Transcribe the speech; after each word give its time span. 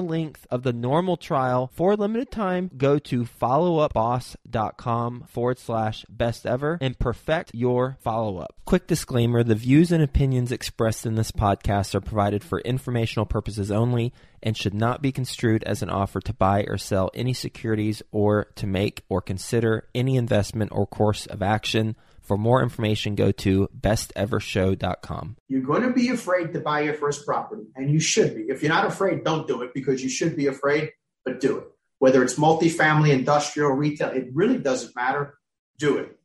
length 0.00 0.46
of 0.50 0.62
the 0.62 0.72
normal 0.72 1.16
trial 1.16 1.70
for 1.74 1.92
a 1.92 1.96
limited 1.96 2.30
time. 2.30 2.70
Go 2.76 2.98
to 2.98 3.24
followupboss.com 3.24 5.24
forward 5.28 5.58
slash 5.58 6.04
best 6.08 6.46
ever 6.46 6.78
and 6.80 6.98
perfect 6.98 7.54
your 7.54 7.96
follow 8.00 8.38
up. 8.38 8.54
Quick 8.64 8.86
disclaimer 8.86 9.42
the 9.42 9.54
views 9.54 9.92
and 9.92 10.02
opinions 10.02 10.52
expressed 10.52 11.06
in 11.06 11.14
this 11.14 11.32
podcast 11.32 11.94
are 11.94 12.00
provided 12.00 12.44
for 12.44 12.60
informational 12.60 13.26
purposes 13.26 13.70
only 13.70 14.12
and 14.42 14.56
should 14.56 14.74
not 14.74 15.02
be 15.02 15.12
construed 15.12 15.64
as 15.64 15.82
an 15.82 15.90
offer 15.90 16.20
to 16.20 16.32
buy 16.32 16.64
or 16.68 16.78
sell 16.78 17.10
any 17.14 17.32
securities 17.32 18.02
or 18.12 18.44
to 18.54 18.66
make 18.66 19.02
or 19.08 19.20
consider 19.20 19.88
any 19.94 20.16
investment 20.16 20.70
or 20.72 20.86
course 20.86 21.26
of 21.26 21.42
action. 21.42 21.96
For 22.28 22.36
more 22.36 22.62
information, 22.62 23.14
go 23.14 23.32
to 23.32 23.70
bestevershow.com. 23.80 25.36
You're 25.48 25.62
going 25.62 25.80
to 25.80 25.94
be 25.94 26.10
afraid 26.10 26.52
to 26.52 26.60
buy 26.60 26.82
your 26.82 26.92
first 26.92 27.24
property, 27.24 27.62
and 27.74 27.90
you 27.90 28.00
should 28.00 28.34
be. 28.34 28.42
If 28.42 28.62
you're 28.62 28.70
not 28.70 28.84
afraid, 28.84 29.24
don't 29.24 29.48
do 29.48 29.62
it 29.62 29.72
because 29.72 30.02
you 30.02 30.10
should 30.10 30.36
be 30.36 30.46
afraid, 30.46 30.90
but 31.24 31.40
do 31.40 31.56
it. 31.56 31.64
Whether 32.00 32.22
it's 32.22 32.34
multifamily, 32.34 33.14
industrial, 33.14 33.70
retail, 33.70 34.10
it 34.10 34.28
really 34.34 34.58
doesn't 34.58 34.94
matter. 34.94 35.38
Do 35.78 35.96
it. 35.96 36.18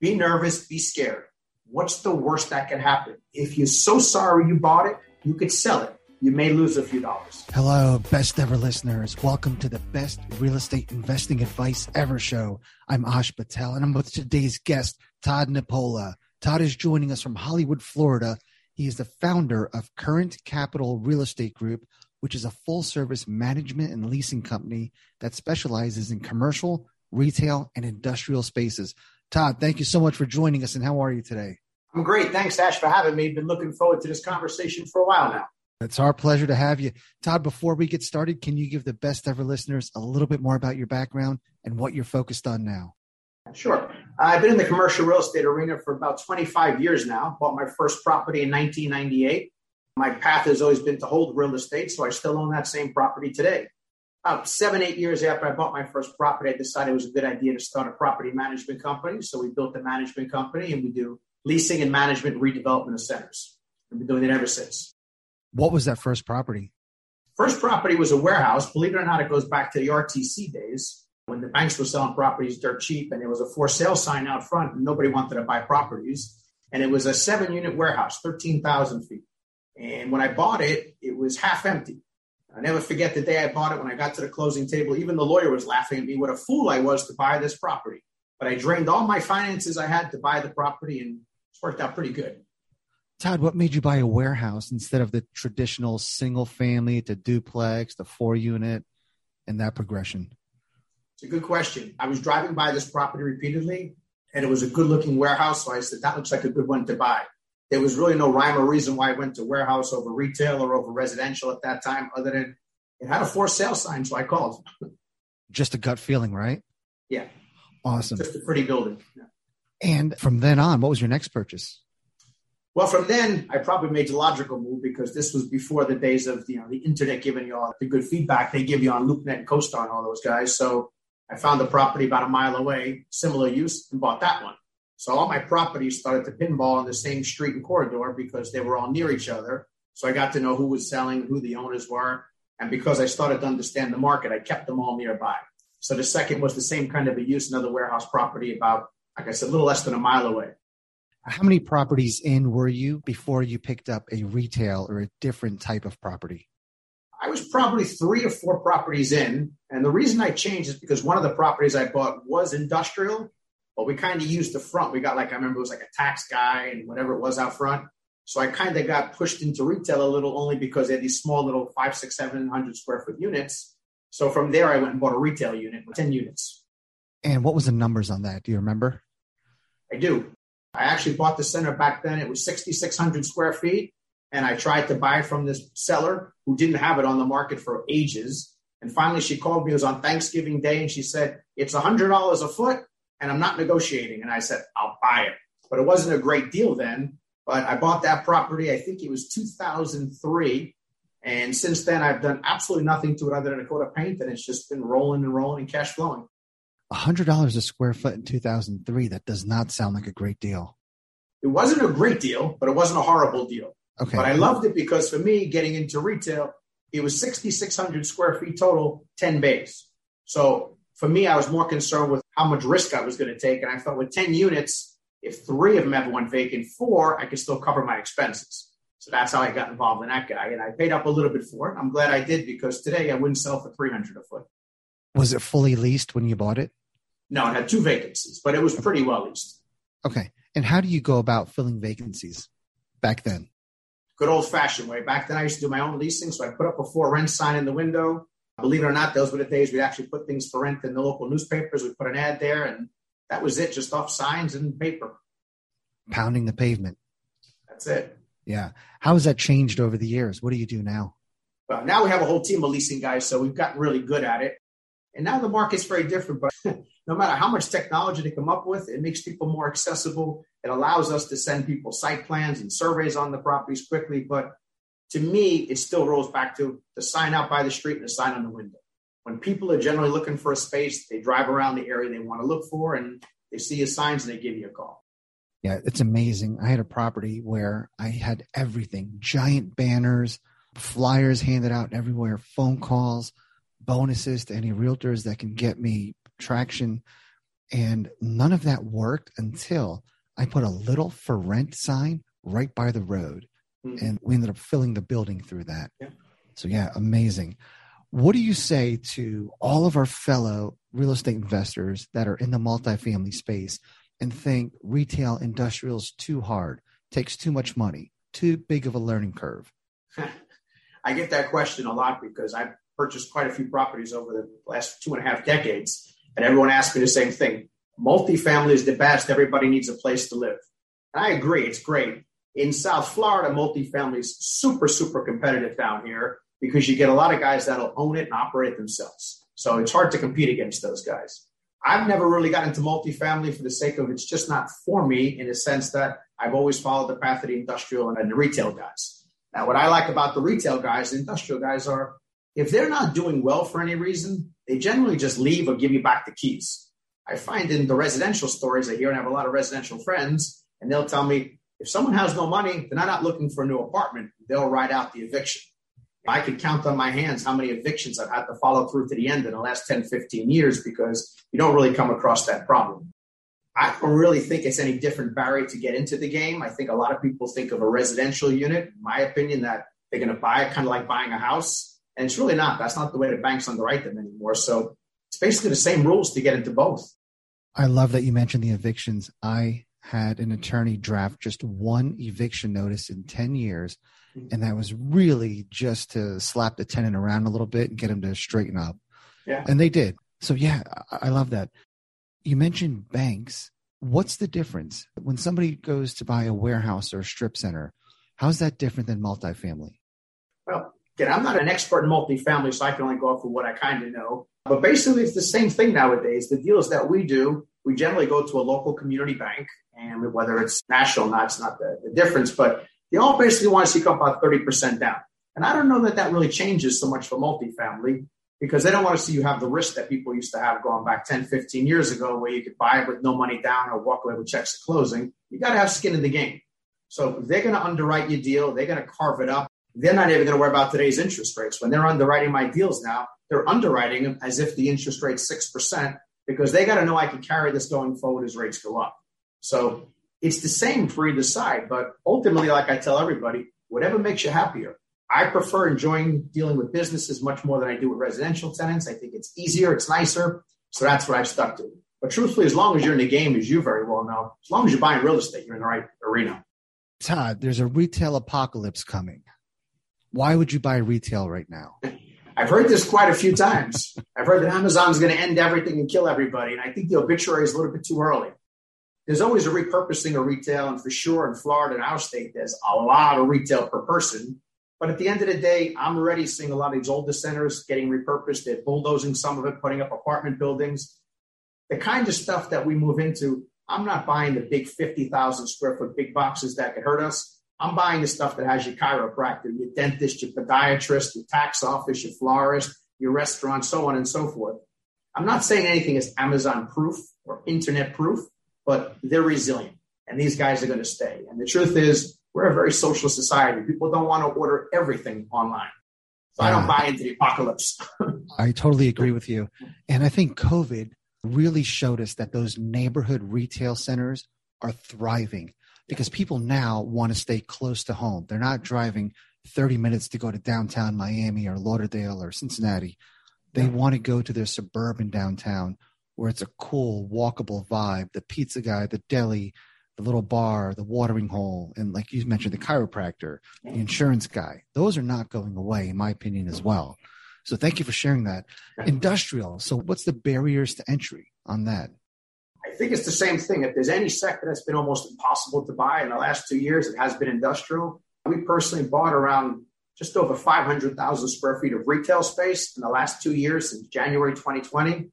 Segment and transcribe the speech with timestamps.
[0.00, 1.24] Be nervous, be scared.
[1.66, 3.16] What's the worst that can happen?
[3.34, 6.84] If you're so sorry you bought it, you could sell it you may lose a
[6.84, 7.44] few dollars.
[7.52, 9.20] Hello, best ever listeners.
[9.24, 12.60] Welcome to the best real estate investing advice ever show.
[12.88, 16.14] I'm Ash Patel and I'm with today's guest, Todd Napola.
[16.40, 18.38] Todd is joining us from Hollywood, Florida.
[18.72, 21.84] He is the founder of Current Capital Real Estate Group,
[22.20, 27.84] which is a full service management and leasing company that specializes in commercial, retail, and
[27.84, 28.94] industrial spaces.
[29.32, 30.76] Todd, thank you so much for joining us.
[30.76, 31.58] And how are you today?
[31.92, 32.30] I'm great.
[32.30, 33.30] Thanks, Ash, for having me.
[33.32, 35.46] Been looking forward to this conversation for a while now.
[35.82, 36.92] It's our pleasure to have you.
[37.22, 40.40] Todd, before we get started, can you give the best ever listeners a little bit
[40.40, 42.94] more about your background and what you're focused on now?
[43.52, 43.92] Sure.
[44.18, 47.36] I've been in the commercial real estate arena for about 25 years now.
[47.40, 49.52] Bought my first property in 1998.
[49.96, 52.94] My path has always been to hold real estate, so I still own that same
[52.94, 53.68] property today.
[54.24, 57.10] About seven, eight years after I bought my first property, I decided it was a
[57.10, 59.20] good idea to start a property management company.
[59.20, 63.58] So we built a management company and we do leasing and management redevelopment of centers.
[63.92, 64.91] I've been doing it ever since.
[65.52, 66.72] What was that first property?
[67.36, 68.72] First property was a warehouse.
[68.72, 71.84] Believe it or not, it goes back to the RTC days when the banks were
[71.84, 75.08] selling properties dirt cheap and there was a for sale sign out front and nobody
[75.08, 76.38] wanted to buy properties.
[76.72, 79.24] And it was a seven unit warehouse, 13,000 feet.
[79.78, 81.98] And when I bought it, it was half empty.
[82.54, 84.96] I never forget the day I bought it when I got to the closing table.
[84.96, 87.56] Even the lawyer was laughing at me what a fool I was to buy this
[87.56, 88.04] property.
[88.38, 91.20] But I drained all my finances I had to buy the property and
[91.50, 92.42] it's worked out pretty good.
[93.22, 97.94] Todd, what made you buy a warehouse instead of the traditional single family to duplex,
[97.94, 98.82] the four unit,
[99.46, 100.32] and that progression?
[101.14, 101.94] It's a good question.
[102.00, 103.94] I was driving by this property repeatedly,
[104.34, 105.64] and it was a good looking warehouse.
[105.64, 107.22] So I said, that looks like a good one to buy.
[107.70, 110.74] There was really no rhyme or reason why I went to warehouse over retail or
[110.74, 112.56] over residential at that time, other than
[112.98, 114.04] it had a for sale sign.
[114.04, 114.66] So I called.
[115.52, 116.60] Just a gut feeling, right?
[117.08, 117.26] Yeah.
[117.84, 118.18] Awesome.
[118.18, 119.00] Just a pretty building.
[119.16, 119.24] Yeah.
[119.80, 121.78] And from then on, what was your next purchase?
[122.74, 126.26] Well, from then I probably made the logical move because this was before the days
[126.26, 129.06] of you know the internet giving you all the good feedback they give you on
[129.06, 130.56] LoopNet and CoStar and all those guys.
[130.56, 130.90] So
[131.30, 134.54] I found a property about a mile away, similar use, and bought that one.
[134.96, 138.60] So all my properties started to pinball on the same street and corridor because they
[138.60, 139.66] were all near each other.
[139.94, 142.24] So I got to know who was selling, who the owners were,
[142.58, 145.34] and because I started to understand the market, I kept them all nearby.
[145.80, 148.86] So the second was the same kind of a use, another warehouse property about,
[149.18, 150.52] like I said, a little less than a mile away.
[151.24, 155.60] How many properties in were you before you picked up a retail or a different
[155.60, 156.48] type of property?
[157.20, 159.52] I was probably three or four properties in.
[159.70, 163.30] And the reason I changed is because one of the properties I bought was industrial,
[163.76, 164.92] but we kind of used the front.
[164.92, 167.38] We got like, I remember it was like a tax guy and whatever it was
[167.38, 167.86] out front.
[168.24, 171.20] So I kind of got pushed into retail a little only because they had these
[171.20, 173.76] small little five, six, seven hundred square foot units.
[174.10, 176.64] So from there, I went and bought a retail unit with 10 units.
[177.22, 178.42] And what was the numbers on that?
[178.42, 179.02] Do you remember?
[179.92, 180.32] I do.
[180.74, 182.18] I actually bought the center back then.
[182.18, 183.92] It was 6,600 square feet.
[184.30, 187.60] And I tried to buy from this seller who didn't have it on the market
[187.60, 188.56] for ages.
[188.80, 189.72] And finally, she called me.
[189.72, 190.80] It was on Thanksgiving Day.
[190.80, 192.80] And she said, It's $100 a foot
[193.20, 194.22] and I'm not negotiating.
[194.22, 195.34] And I said, I'll buy it.
[195.70, 197.18] But it wasn't a great deal then.
[197.46, 200.74] But I bought that property, I think it was 2003.
[201.24, 204.20] And since then, I've done absolutely nothing to it other than a coat of paint.
[204.20, 206.26] And it's just been rolling and rolling and cash flowing.
[206.92, 209.08] $100 a square foot in 2003.
[209.08, 210.76] That does not sound like a great deal.
[211.42, 213.74] It wasn't a great deal, but it wasn't a horrible deal.
[214.00, 214.16] Okay.
[214.16, 216.52] But I loved it because for me, getting into retail,
[216.92, 219.88] it was 6,600 square feet total, 10 bays.
[220.24, 223.38] So for me, I was more concerned with how much risk I was going to
[223.38, 223.62] take.
[223.62, 227.26] And I thought with 10 units, if three of them ever went vacant, four, I
[227.26, 228.68] could still cover my expenses.
[228.98, 230.46] So that's how I got involved in that guy.
[230.48, 231.78] And I paid up a little bit for it.
[231.78, 234.44] I'm glad I did because today I wouldn't sell for 300 a foot.
[235.14, 236.70] Was it fully leased when you bought it?
[237.32, 239.58] No, it had two vacancies, but it was pretty well leased.
[240.04, 240.32] Okay.
[240.54, 242.50] And how do you go about filling vacancies
[243.00, 243.48] back then?
[244.18, 245.00] Good old fashioned way.
[245.00, 246.30] Back then I used to do my own leasing.
[246.30, 248.26] So I put up a for rent sign in the window.
[248.60, 250.92] Believe it or not, those were the days we'd actually put things for rent in
[250.92, 251.82] the local newspapers.
[251.82, 252.90] We put an ad there and
[253.30, 255.18] that was it, just off signs and paper.
[256.10, 256.98] Pounding the pavement.
[257.66, 258.18] That's it.
[258.44, 258.72] Yeah.
[259.00, 260.42] How has that changed over the years?
[260.42, 261.14] What do you do now?
[261.66, 264.22] Well, now we have a whole team of leasing guys, so we've gotten really good
[264.22, 264.58] at it.
[265.14, 266.52] And now the market's very different, but
[267.06, 270.44] no matter how much technology they come up with, it makes people more accessible.
[270.64, 274.20] It allows us to send people site plans and surveys on the properties quickly.
[274.20, 274.52] But
[275.10, 278.08] to me, it still rolls back to the sign out by the street and the
[278.08, 278.78] sign on the window.
[279.24, 282.40] When people are generally looking for a space, they drive around the area they want
[282.40, 283.22] to look for and
[283.52, 285.04] they see your signs and they give you a call.
[285.62, 286.58] Yeah, it's amazing.
[286.60, 290.40] I had a property where I had everything giant banners,
[290.74, 293.32] flyers handed out everywhere, phone calls,
[293.84, 297.02] bonuses to any realtors that can get me traction.
[297.72, 300.04] And none of that worked until
[300.36, 303.46] I put a little for rent sign right by the road.
[303.86, 304.04] Mm-hmm.
[304.04, 305.90] And we ended up filling the building through that.
[306.00, 306.10] Yeah.
[306.54, 307.56] So, yeah, amazing.
[308.10, 312.50] What do you say to all of our fellow real estate investors that are in
[312.50, 313.78] the multifamily space
[314.20, 318.98] and think retail industrial is too hard, takes too much money, too big of a
[318.98, 319.72] learning curve?
[321.04, 324.48] I get that question a lot because I've purchased quite a few properties over the
[324.64, 327.68] last two and a half decades, and everyone asks me the same thing.
[327.98, 329.28] Multifamily is the best.
[329.28, 330.58] Everybody needs a place to live.
[331.12, 332.22] And I agree, it's great.
[332.54, 337.34] In South Florida, multifamily is super, super competitive down here because you get a lot
[337.34, 339.44] of guys that'll own it and operate it themselves.
[339.56, 341.44] So it's hard to compete against those guys.
[341.84, 345.40] I've never really got into multifamily for the sake of it's just not for me
[345.40, 348.70] in the sense that I've always followed the path of the industrial and the retail
[348.70, 349.24] guys.
[349.52, 352.14] Now, what I like about the retail guys, the industrial guys are
[352.54, 356.02] if they're not doing well for any reason, they generally just leave or give you
[356.02, 356.88] back the keys.
[357.28, 359.98] I find in the residential stories I hear and I have a lot of residential
[359.98, 363.66] friends, and they'll tell me if someone has no money, they're not looking for a
[363.66, 365.62] new apartment, they'll ride out the eviction.
[366.26, 369.16] I could count on my hands how many evictions I've had to follow through to
[369.16, 372.66] the end in the last 10, 15 years because you don't really come across that
[372.66, 373.12] problem.
[373.76, 376.62] I don't really think it's any different barrier to get into the game.
[376.62, 379.86] I think a lot of people think of a residential unit, in my opinion, that
[380.10, 381.98] they're going to buy it kind of like buying a house.
[382.16, 382.78] And it's really not.
[382.78, 384.54] That's not the way the banks underwrite them anymore.
[384.54, 384.96] So
[385.28, 387.10] it's basically the same rules to get into both.
[387.74, 389.30] I love that you mentioned the evictions.
[389.42, 393.96] I had an attorney draft just one eviction notice in 10 years
[394.34, 398.10] and that was really just to slap the tenant around a little bit and get
[398.10, 398.96] him to straighten up.
[399.46, 399.64] Yeah.
[399.68, 400.16] And they did.
[400.40, 401.70] So yeah, I love that.
[402.42, 403.70] You mentioned banks.
[404.00, 407.92] What's the difference when somebody goes to buy a warehouse or a strip center?
[408.36, 409.98] How's that different than multifamily?
[410.66, 413.50] Well, again, I'm not an expert in multifamily, so I can only go off of
[413.50, 414.46] what I kind of know.
[414.64, 416.48] But basically, it's the same thing nowadays.
[416.48, 419.66] The deals that we do, we generally go to a local community bank,
[419.98, 422.50] and whether it's national or not, it's not the, the difference.
[422.52, 425.16] But they all basically want to see come about 30% down.
[425.54, 428.26] And I don't know that that really changes so much for multifamily
[428.62, 430.82] because they don't want to see you have the risk that people used to have
[430.82, 433.90] going back 10, 15 years ago where you could buy it with no money down
[433.90, 435.32] or walk away with checks at closing.
[435.50, 436.60] You got to have skin in the game.
[437.08, 438.72] So they're going to underwrite your deal.
[438.72, 439.70] They're going to carve it up.
[439.94, 441.80] They're not even going to worry about today's interest rates.
[441.80, 446.18] When they're underwriting my deals now, they're underwriting them as if the interest rate's 6%
[446.46, 449.16] because they got to know I can carry this going forward as rates go up.
[449.60, 450.08] So
[450.40, 454.50] it's the same for either side, but ultimately, like I tell everybody, whatever makes you
[454.50, 454.96] happier.
[455.30, 459.08] I prefer enjoying dealing with businesses much more than I do with residential tenants.
[459.08, 460.64] I think it's easier, it's nicer.
[460.90, 461.90] So that's what I've stuck to.
[462.20, 464.70] But truthfully, as long as you're in the game, as you very well know, as
[464.70, 466.64] long as you're buying real estate, you're in the right arena.
[467.20, 469.42] Todd, there's a retail apocalypse coming.
[470.32, 471.98] Why would you buy retail right now?
[472.56, 474.16] I've heard this quite a few times.
[474.36, 476.72] I've heard that Amazon's going to end everything and kill everybody.
[476.72, 478.50] And I think the obituary is a little bit too early.
[479.26, 480.88] There's always a repurposing of retail.
[480.88, 484.60] And for sure, in Florida and our state, there's a lot of retail per person.
[484.98, 487.32] But at the end of the day, I'm already seeing a lot of these older
[487.32, 488.64] centers getting repurposed.
[488.64, 491.18] They're bulldozing some of it, putting up apartment buildings.
[491.90, 495.96] The kind of stuff that we move into, I'm not buying the big 50,000 square
[495.98, 497.51] foot big boxes that could hurt us.
[497.82, 502.22] I'm buying the stuff that has your chiropractor, your dentist, your podiatrist, your tax office,
[502.22, 504.76] your florist, your restaurant, so on and so forth.
[505.34, 508.38] I'm not saying anything is Amazon proof or internet proof,
[508.86, 509.96] but they're resilient
[510.28, 511.42] and these guys are going to stay.
[511.50, 513.82] And the truth is, we're a very social society.
[513.82, 515.90] People don't want to order everything online.
[516.54, 517.98] So I don't buy into the apocalypse.
[518.58, 519.70] I totally agree with you.
[520.08, 521.12] And I think COVID
[521.42, 524.46] really showed us that those neighborhood retail centers
[524.82, 525.72] are thriving
[526.12, 528.44] because people now want to stay close to home.
[528.46, 529.32] They're not driving
[529.68, 533.16] 30 minutes to go to downtown Miami or Lauderdale or Cincinnati.
[533.72, 535.96] They want to go to their suburban downtown
[536.36, 538.32] where it's a cool, walkable vibe.
[538.34, 539.72] The pizza guy, the deli,
[540.18, 544.82] the little bar, the watering hole, and like you mentioned, the chiropractor, the insurance guy.
[544.94, 547.16] Those are not going away, in my opinion, as well.
[547.64, 548.66] So thank you for sharing that.
[549.06, 549.78] Industrial.
[549.78, 552.10] So what's the barriers to entry on that?
[552.92, 553.84] I think it's the same thing.
[553.84, 557.06] If there's any sector that's been almost impossible to buy in the last two years,
[557.06, 558.20] it has been industrial.
[558.44, 559.86] We personally bought around
[560.18, 564.52] just over 500,000 square feet of retail space in the last two years since January
[564.52, 565.30] 2020.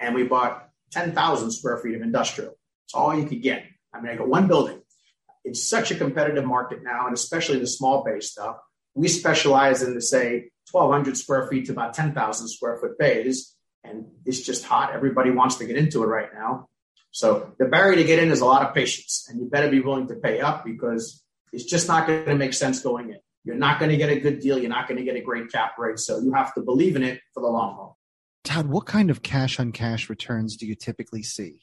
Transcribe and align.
And 0.00 0.14
we 0.14 0.24
bought 0.24 0.70
10,000 0.92 1.50
square 1.50 1.78
feet 1.78 1.94
of 1.94 2.00
industrial. 2.00 2.56
It's 2.86 2.94
all 2.94 3.14
you 3.14 3.26
could 3.26 3.42
get. 3.42 3.64
I 3.92 4.00
mean, 4.00 4.12
I 4.12 4.16
got 4.16 4.28
one 4.28 4.48
building. 4.48 4.80
It's 5.44 5.68
such 5.68 5.90
a 5.90 5.94
competitive 5.94 6.46
market 6.46 6.82
now, 6.82 7.04
and 7.04 7.14
especially 7.14 7.58
the 7.58 7.66
small 7.66 8.04
bay 8.04 8.20
stuff. 8.20 8.56
We 8.94 9.08
specialize 9.08 9.82
in 9.82 9.94
the 9.94 10.00
say 10.00 10.50
1,200 10.70 11.18
square 11.18 11.46
feet 11.48 11.66
to 11.66 11.72
about 11.72 11.92
10,000 11.92 12.48
square 12.48 12.78
foot 12.78 12.98
bays, 12.98 13.54
and 13.84 14.06
it's 14.24 14.40
just 14.40 14.64
hot. 14.64 14.94
Everybody 14.94 15.30
wants 15.30 15.56
to 15.56 15.66
get 15.66 15.76
into 15.76 16.02
it 16.04 16.06
right 16.06 16.32
now. 16.32 16.68
So 17.12 17.52
the 17.58 17.66
barrier 17.66 17.96
to 17.96 18.04
get 18.04 18.18
in 18.18 18.30
is 18.30 18.40
a 18.40 18.46
lot 18.46 18.66
of 18.66 18.74
patience, 18.74 19.26
and 19.28 19.38
you 19.38 19.46
better 19.46 19.70
be 19.70 19.80
willing 19.80 20.08
to 20.08 20.14
pay 20.14 20.40
up 20.40 20.64
because 20.64 21.22
it's 21.52 21.64
just 21.64 21.86
not 21.86 22.06
going 22.06 22.24
to 22.24 22.34
make 22.34 22.54
sense 22.54 22.80
going 22.80 23.10
in. 23.10 23.18
You're 23.44 23.56
not 23.56 23.78
going 23.78 23.90
to 23.90 23.96
get 23.96 24.08
a 24.08 24.18
good 24.18 24.40
deal. 24.40 24.58
You're 24.58 24.70
not 24.70 24.88
going 24.88 24.98
to 24.98 25.04
get 25.04 25.16
a 25.16 25.20
great 25.20 25.52
cap 25.52 25.76
rate. 25.78 25.98
So 25.98 26.18
you 26.20 26.32
have 26.32 26.54
to 26.54 26.62
believe 26.62 26.96
in 26.96 27.02
it 27.02 27.20
for 27.34 27.42
the 27.42 27.48
long 27.48 27.74
haul. 27.74 27.98
Todd, 28.44 28.66
what 28.66 28.86
kind 28.86 29.10
of 29.10 29.22
cash 29.22 29.60
on 29.60 29.72
cash 29.72 30.08
returns 30.08 30.56
do 30.56 30.66
you 30.66 30.74
typically 30.74 31.22
see? 31.22 31.60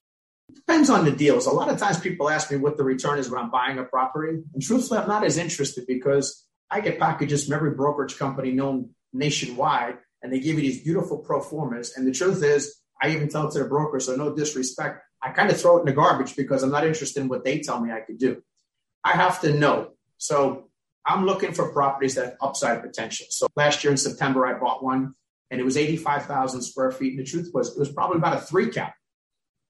Depends 0.54 0.90
on 0.90 1.06
the 1.06 1.12
deals. 1.12 1.46
A 1.46 1.52
lot 1.52 1.70
of 1.70 1.78
times 1.78 2.00
people 2.00 2.30
ask 2.30 2.52
me 2.52 2.58
what 2.58 2.78
the 2.78 2.84
return 2.84 3.20
is 3.20 3.30
when 3.30 3.42
I'm 3.42 3.52
buying 3.52 3.80
a 3.80 3.84
property. 3.84 4.40
And 4.54 4.62
truthfully, 4.62 5.00
I'm 5.00 5.08
not 5.08 5.24
as 5.24 5.38
interested 5.38 5.86
because 5.88 6.46
I 6.70 6.82
get 6.82 7.00
packages 7.00 7.46
from 7.46 7.56
every 7.56 7.72
brokerage 7.72 8.18
company 8.18 8.52
known 8.52 8.92
nationwide, 9.14 9.98
and 10.22 10.32
they 10.32 10.40
give 10.40 10.56
you 10.56 10.62
these 10.62 10.84
beautiful 10.84 11.18
pro 11.18 11.42
formas. 11.42 11.96
And 11.96 12.08
the 12.08 12.12
truth 12.12 12.44
is, 12.44 12.76
I 13.02 13.10
even 13.10 13.30
tell 13.30 13.48
it 13.48 13.54
to 13.54 13.60
the 13.60 13.66
broker, 13.66 14.00
so 14.00 14.16
no 14.16 14.36
disrespect. 14.36 15.02
I 15.22 15.32
kind 15.32 15.50
of 15.50 15.60
throw 15.60 15.78
it 15.78 15.82
in 15.82 15.86
the 15.86 15.94
garbage 15.94 16.36
because 16.36 16.64
I'm 16.64 16.72
not 16.72 16.86
interested 16.86 17.22
in 17.22 17.28
what 17.28 17.44
they 17.44 17.60
tell 17.60 17.80
me 17.80 17.92
I 17.92 18.00
could 18.00 18.18
do. 18.18 18.42
I 19.04 19.12
have 19.12 19.42
to 19.42 19.54
know. 19.54 19.92
So 20.18 20.70
I'm 21.06 21.26
looking 21.26 21.54
for 21.54 21.72
properties 21.72 22.16
that 22.16 22.26
have 22.26 22.38
upside 22.42 22.82
potential. 22.82 23.28
So 23.30 23.48
last 23.56 23.84
year 23.84 23.92
in 23.92 23.98
September, 23.98 24.46
I 24.46 24.60
bought 24.60 24.84
one 24.84 25.16
and 25.52 25.60
it 25.60 25.64
was 25.64 25.78
85,000 25.78 26.62
square 26.62 26.92
feet. 26.92 27.18
And 27.18 27.20
the 27.20 27.30
truth 27.30 27.52
was, 27.54 27.76
it 27.76 27.80
was 27.80 27.92
probably 27.92 28.18
about 28.18 28.38
a 28.38 28.42
three 28.42 28.70
cap. 28.70 28.94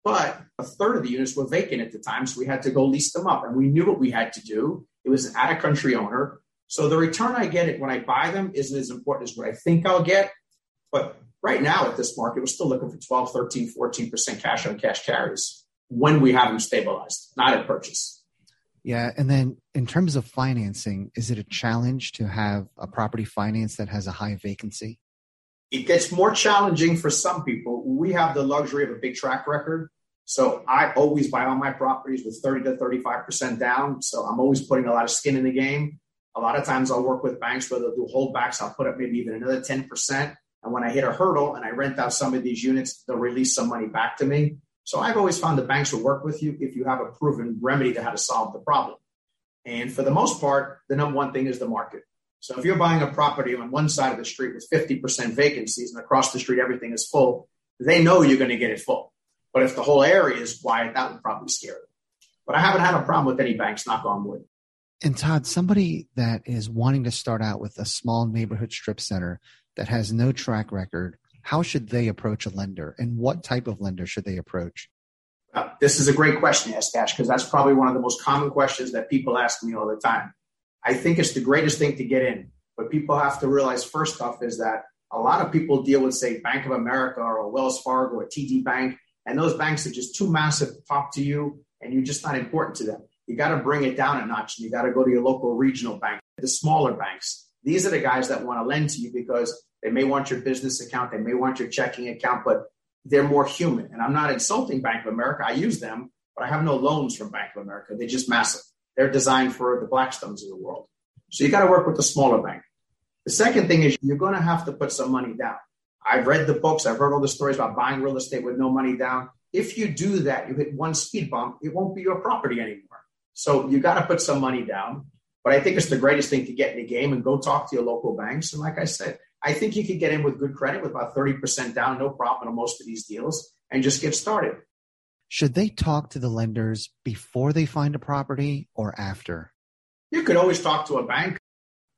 But 0.03 0.41
a 0.57 0.63
third 0.63 0.97
of 0.97 1.03
the 1.03 1.09
units 1.09 1.35
were 1.35 1.47
vacant 1.47 1.81
at 1.81 1.91
the 1.91 1.99
time, 1.99 2.25
so 2.25 2.39
we 2.39 2.45
had 2.45 2.61
to 2.63 2.71
go 2.71 2.85
lease 2.85 3.11
them 3.11 3.27
up. 3.27 3.43
And 3.43 3.55
we 3.55 3.67
knew 3.67 3.85
what 3.85 3.99
we 3.99 4.11
had 4.11 4.33
to 4.33 4.41
do. 4.41 4.87
It 5.03 5.09
was 5.09 5.25
an 5.25 5.35
out 5.35 5.51
of 5.51 5.59
country 5.59 5.95
owner. 5.95 6.39
So 6.67 6.87
the 6.87 6.97
return 6.97 7.35
I 7.35 7.47
get 7.47 7.67
it 7.67 7.79
when 7.79 7.89
I 7.89 7.99
buy 7.99 8.31
them 8.31 8.51
isn't 8.53 8.77
as 8.77 8.89
important 8.89 9.29
as 9.29 9.37
what 9.37 9.47
I 9.47 9.53
think 9.53 9.85
I'll 9.85 10.03
get. 10.03 10.31
But 10.91 11.21
right 11.41 11.61
now 11.61 11.87
at 11.87 11.97
this 11.97 12.17
market, 12.17 12.41
we're 12.41 12.47
still 12.47 12.69
looking 12.69 12.89
for 12.89 12.97
12, 12.97 13.31
13, 13.31 13.73
14% 13.77 14.41
cash 14.41 14.65
on 14.67 14.79
cash 14.79 15.05
carries 15.05 15.65
when 15.87 16.21
we 16.21 16.33
have 16.33 16.49
them 16.49 16.59
stabilized, 16.59 17.33
not 17.37 17.53
at 17.53 17.65
purchase. 17.67 18.23
Yeah. 18.83 19.11
And 19.17 19.29
then 19.29 19.57
in 19.73 19.85
terms 19.85 20.15
of 20.15 20.25
financing, 20.25 21.11
is 21.15 21.31
it 21.31 21.37
a 21.37 21.43
challenge 21.43 22.13
to 22.13 22.27
have 22.27 22.67
a 22.77 22.87
property 22.87 23.25
finance 23.25 23.75
that 23.77 23.89
has 23.89 24.07
a 24.07 24.11
high 24.11 24.35
vacancy? 24.41 24.99
It 25.71 25.85
gets 25.85 26.11
more 26.11 26.31
challenging 26.31 26.97
for 26.97 27.09
some 27.09 27.43
people. 27.43 27.83
We 27.85 28.13
have 28.13 28.33
the 28.33 28.43
luxury 28.43 28.85
of 28.85 28.91
a 28.91 28.95
big 28.95 29.15
track 29.15 29.47
record. 29.47 29.89
So 30.25 30.63
I 30.67 30.91
always 30.93 31.29
buy 31.29 31.45
all 31.45 31.55
my 31.55 31.71
properties 31.71 32.23
with 32.23 32.39
30 32.41 32.63
to 32.63 32.77
35% 32.77 33.59
down. 33.59 34.01
So 34.01 34.23
I'm 34.23 34.39
always 34.39 34.61
putting 34.61 34.85
a 34.85 34.93
lot 34.93 35.03
of 35.03 35.09
skin 35.09 35.35
in 35.35 35.43
the 35.43 35.51
game. 35.51 35.99
A 36.35 36.39
lot 36.39 36.55
of 36.55 36.65
times 36.65 36.91
I'll 36.91 37.03
work 37.03 37.23
with 37.23 37.39
banks 37.39 37.69
where 37.69 37.79
they'll 37.79 37.95
do 37.95 38.07
holdbacks. 38.13 38.61
I'll 38.61 38.73
put 38.73 38.87
up 38.87 38.97
maybe 38.97 39.17
even 39.17 39.35
another 39.35 39.59
10%. 39.59 40.35
And 40.63 40.73
when 40.73 40.83
I 40.83 40.89
hit 40.89 41.03
a 41.03 41.11
hurdle 41.11 41.55
and 41.55 41.63
I 41.63 41.69
rent 41.69 41.99
out 41.99 42.13
some 42.13 42.33
of 42.33 42.43
these 42.43 42.63
units, 42.63 43.03
they'll 43.03 43.17
release 43.17 43.55
some 43.55 43.69
money 43.69 43.87
back 43.87 44.17
to 44.17 44.25
me. 44.25 44.57
So 44.83 44.99
I've 44.99 45.17
always 45.17 45.39
found 45.39 45.57
the 45.57 45.63
banks 45.63 45.93
will 45.93 46.03
work 46.03 46.23
with 46.23 46.41
you 46.41 46.57
if 46.59 46.75
you 46.75 46.85
have 46.85 46.99
a 46.99 47.05
proven 47.05 47.57
remedy 47.61 47.93
to 47.93 48.03
how 48.03 48.11
to 48.11 48.17
solve 48.17 48.53
the 48.53 48.59
problem. 48.59 48.97
And 49.65 49.91
for 49.91 50.01
the 50.01 50.11
most 50.11 50.41
part, 50.41 50.79
the 50.89 50.95
number 50.95 51.15
one 51.15 51.31
thing 51.31 51.47
is 51.47 51.59
the 51.59 51.67
market. 51.67 52.03
So 52.39 52.57
if 52.57 52.65
you're 52.65 52.77
buying 52.77 53.01
a 53.01 53.07
property 53.07 53.55
on 53.55 53.69
one 53.69 53.89
side 53.89 54.11
of 54.11 54.17
the 54.17 54.25
street 54.25 54.53
with 54.53 54.67
50% 54.71 55.33
vacancies 55.33 55.93
and 55.93 56.03
across 56.03 56.31
the 56.31 56.39
street 56.39 56.59
everything 56.59 56.93
is 56.93 57.07
full, 57.07 57.49
they 57.79 58.03
know 58.03 58.21
you're 58.21 58.37
going 58.37 58.49
to 58.49 58.57
get 58.57 58.71
it 58.71 58.81
full. 58.81 59.13
But 59.53 59.63
if 59.63 59.75
the 59.75 59.83
whole 59.83 60.03
area 60.03 60.37
is 60.37 60.59
quiet, 60.59 60.93
that 60.93 61.11
would 61.11 61.21
probably 61.21 61.49
scare 61.49 61.73
them. 61.73 61.81
But 62.45 62.55
I 62.55 62.61
haven't 62.61 62.81
had 62.81 62.95
a 62.95 63.03
problem 63.03 63.25
with 63.25 63.39
any 63.39 63.55
banks, 63.55 63.85
knock 63.85 64.05
on 64.05 64.23
wood. 64.23 64.43
And 65.01 65.17
Todd, 65.17 65.45
somebody 65.45 66.07
that 66.15 66.41
is 66.45 66.69
wanting 66.69 67.05
to 67.05 67.11
start 67.11 67.41
out 67.41 67.61
with 67.61 67.77
a 67.77 67.85
small 67.85 68.25
neighborhood 68.25 68.71
strip 68.71 68.99
center 68.99 69.39
that 69.75 69.87
has 69.87 70.11
no 70.11 70.31
track 70.31 70.71
record, 70.71 71.17
how 71.41 71.61
should 71.61 71.89
they 71.89 72.07
approach 72.07 72.45
a 72.45 72.49
lender 72.49 72.95
and 72.97 73.17
what 73.17 73.43
type 73.43 73.67
of 73.67 73.81
lender 73.81 74.05
should 74.05 74.25
they 74.25 74.37
approach? 74.37 74.89
Uh, 75.53 75.69
this 75.81 75.99
is 75.99 76.07
a 76.07 76.13
great 76.13 76.39
question, 76.39 76.73
yes, 76.73 76.93
Ash, 76.95 77.13
because 77.13 77.27
that's 77.27 77.47
probably 77.47 77.73
one 77.73 77.87
of 77.87 77.93
the 77.93 77.99
most 77.99 78.21
common 78.21 78.51
questions 78.51 78.91
that 78.91 79.09
people 79.09 79.37
ask 79.37 79.63
me 79.63 79.73
all 79.73 79.87
the 79.87 79.95
time. 79.95 80.33
I 80.83 80.93
think 80.93 81.17
it's 81.17 81.33
the 81.33 81.41
greatest 81.41 81.79
thing 81.79 81.97
to 81.97 82.03
get 82.03 82.21
in. 82.21 82.51
But 82.79 82.91
people 82.91 83.19
have 83.19 83.41
to 83.41 83.47
realize 83.49 83.83
first 83.83 84.21
off 84.21 84.41
is 84.41 84.59
that 84.59 84.83
a 85.11 85.19
lot 85.19 85.45
of 85.45 85.51
people 85.51 85.83
deal 85.83 86.01
with, 86.01 86.13
say, 86.13 86.39
Bank 86.39 86.65
of 86.65 86.71
America 86.71 87.19
or 87.19 87.51
Wells 87.51 87.81
Fargo 87.81 88.15
or 88.15 88.25
TD 88.25 88.63
Bank, 88.63 88.95
and 89.25 89.37
those 89.37 89.55
banks 89.55 89.85
are 89.85 89.91
just 89.91 90.15
too 90.15 90.31
massive 90.31 90.69
to 90.69 90.81
talk 90.87 91.13
to 91.15 91.21
you, 91.21 91.59
and 91.81 91.93
you're 91.93 92.03
just 92.03 92.23
not 92.23 92.37
important 92.37 92.77
to 92.77 92.85
them. 92.85 93.01
You 93.27 93.35
got 93.35 93.49
to 93.49 93.57
bring 93.57 93.83
it 93.83 93.97
down 93.97 94.23
a 94.23 94.25
notch, 94.25 94.57
and 94.57 94.63
you 94.63 94.71
got 94.71 94.83
to 94.83 94.93
go 94.93 95.03
to 95.03 95.11
your 95.11 95.21
local 95.21 95.57
regional 95.57 95.97
bank, 95.97 96.21
the 96.37 96.47
smaller 96.47 96.93
banks. 96.93 97.48
These 97.63 97.85
are 97.85 97.89
the 97.89 97.99
guys 97.99 98.29
that 98.29 98.45
want 98.45 98.59
to 98.59 98.63
lend 98.63 98.89
to 98.91 98.99
you 98.99 99.11
because 99.13 99.63
they 99.83 99.91
may 99.91 100.03
want 100.03 100.29
your 100.29 100.41
business 100.41 100.85
account, 100.85 101.11
they 101.11 101.17
may 101.17 101.33
want 101.33 101.59
your 101.59 101.69
checking 101.69 102.09
account, 102.09 102.43
but 102.45 102.63
they're 103.05 103.23
more 103.23 103.45
human. 103.45 103.89
And 103.91 104.01
I'm 104.01 104.13
not 104.13 104.31
insulting 104.31 104.81
Bank 104.81 105.05
of 105.05 105.13
America. 105.13 105.43
I 105.45 105.51
use 105.51 105.79
them, 105.79 106.11
but 106.35 106.45
I 106.45 106.49
have 106.49 106.63
no 106.63 106.75
loans 106.75 107.15
from 107.15 107.31
Bank 107.31 107.51
of 107.55 107.63
America. 107.63 107.95
They're 107.97 108.07
just 108.07 108.29
massive. 108.29 108.61
They're 108.95 109.11
designed 109.11 109.55
for 109.55 109.79
the 109.79 109.87
Blackstones 109.87 110.43
of 110.43 110.49
the 110.49 110.57
world. 110.57 110.87
So 111.31 111.43
you 111.43 111.49
got 111.49 111.63
to 111.63 111.71
work 111.71 111.87
with 111.87 111.95
the 111.95 112.03
smaller 112.03 112.41
bank. 112.41 112.63
The 113.25 113.31
second 113.31 113.67
thing 113.67 113.83
is 113.83 113.97
you're 114.01 114.17
going 114.17 114.33
to 114.33 114.41
have 114.41 114.65
to 114.65 114.71
put 114.71 114.91
some 114.91 115.11
money 115.11 115.33
down. 115.33 115.55
I've 116.05 116.27
read 116.27 116.47
the 116.47 116.53
books, 116.53 116.85
I've 116.85 116.97
heard 116.97 117.13
all 117.13 117.19
the 117.19 117.27
stories 117.27 117.57
about 117.57 117.75
buying 117.75 118.01
real 118.01 118.17
estate 118.17 118.43
with 118.43 118.57
no 118.57 118.69
money 118.69 118.97
down. 118.97 119.29
If 119.53 119.77
you 119.77 119.87
do 119.89 120.19
that, 120.19 120.47
you 120.47 120.55
hit 120.55 120.73
one 120.73 120.95
speed 120.95 121.29
bump, 121.29 121.57
it 121.61 121.73
won't 121.73 121.95
be 121.95 122.01
your 122.01 122.21
property 122.21 122.59
anymore. 122.59 122.99
So 123.33 123.69
you 123.69 123.79
got 123.79 123.95
to 123.95 124.05
put 124.05 124.21
some 124.21 124.41
money 124.41 124.63
down. 124.63 125.07
But 125.49 125.57
I 125.57 125.61
think 125.61 125.77
it's 125.77 125.89
the 125.89 125.97
greatest 125.97 126.29
thing 126.29 126.45
to 126.45 126.53
get 126.53 126.73
in 126.73 126.77
the 126.77 126.85
game 126.85 127.11
and 127.11 127.23
go 127.23 127.39
talk 127.39 127.71
to 127.71 127.75
your 127.75 127.83
local 127.83 128.15
banks. 128.15 128.53
And 128.53 128.61
like 128.61 128.77
I 128.77 128.85
said, 128.85 129.17
I 129.41 129.53
think 129.53 129.75
you 129.75 129.83
could 129.83 129.97
get 129.97 130.13
in 130.13 130.21
with 130.21 130.37
good 130.37 130.53
credit 130.53 130.83
with 130.83 130.91
about 130.91 131.15
30% 131.15 131.73
down, 131.73 131.97
no 131.97 132.11
problem 132.11 132.49
on 132.49 132.55
most 132.55 132.79
of 132.79 132.85
these 132.85 133.07
deals, 133.07 133.51
and 133.71 133.81
just 133.81 133.99
get 133.99 134.13
started. 134.13 134.57
Should 135.27 135.55
they 135.55 135.69
talk 135.69 136.11
to 136.11 136.19
the 136.19 136.29
lenders 136.29 136.91
before 137.03 137.51
they 137.51 137.65
find 137.65 137.95
a 137.95 137.99
property 137.99 138.69
or 138.75 138.93
after? 139.01 139.51
You 140.11 140.21
could 140.21 140.35
always 140.35 140.61
talk 140.61 140.85
to 140.89 140.99
a 140.99 141.07
bank. 141.07 141.39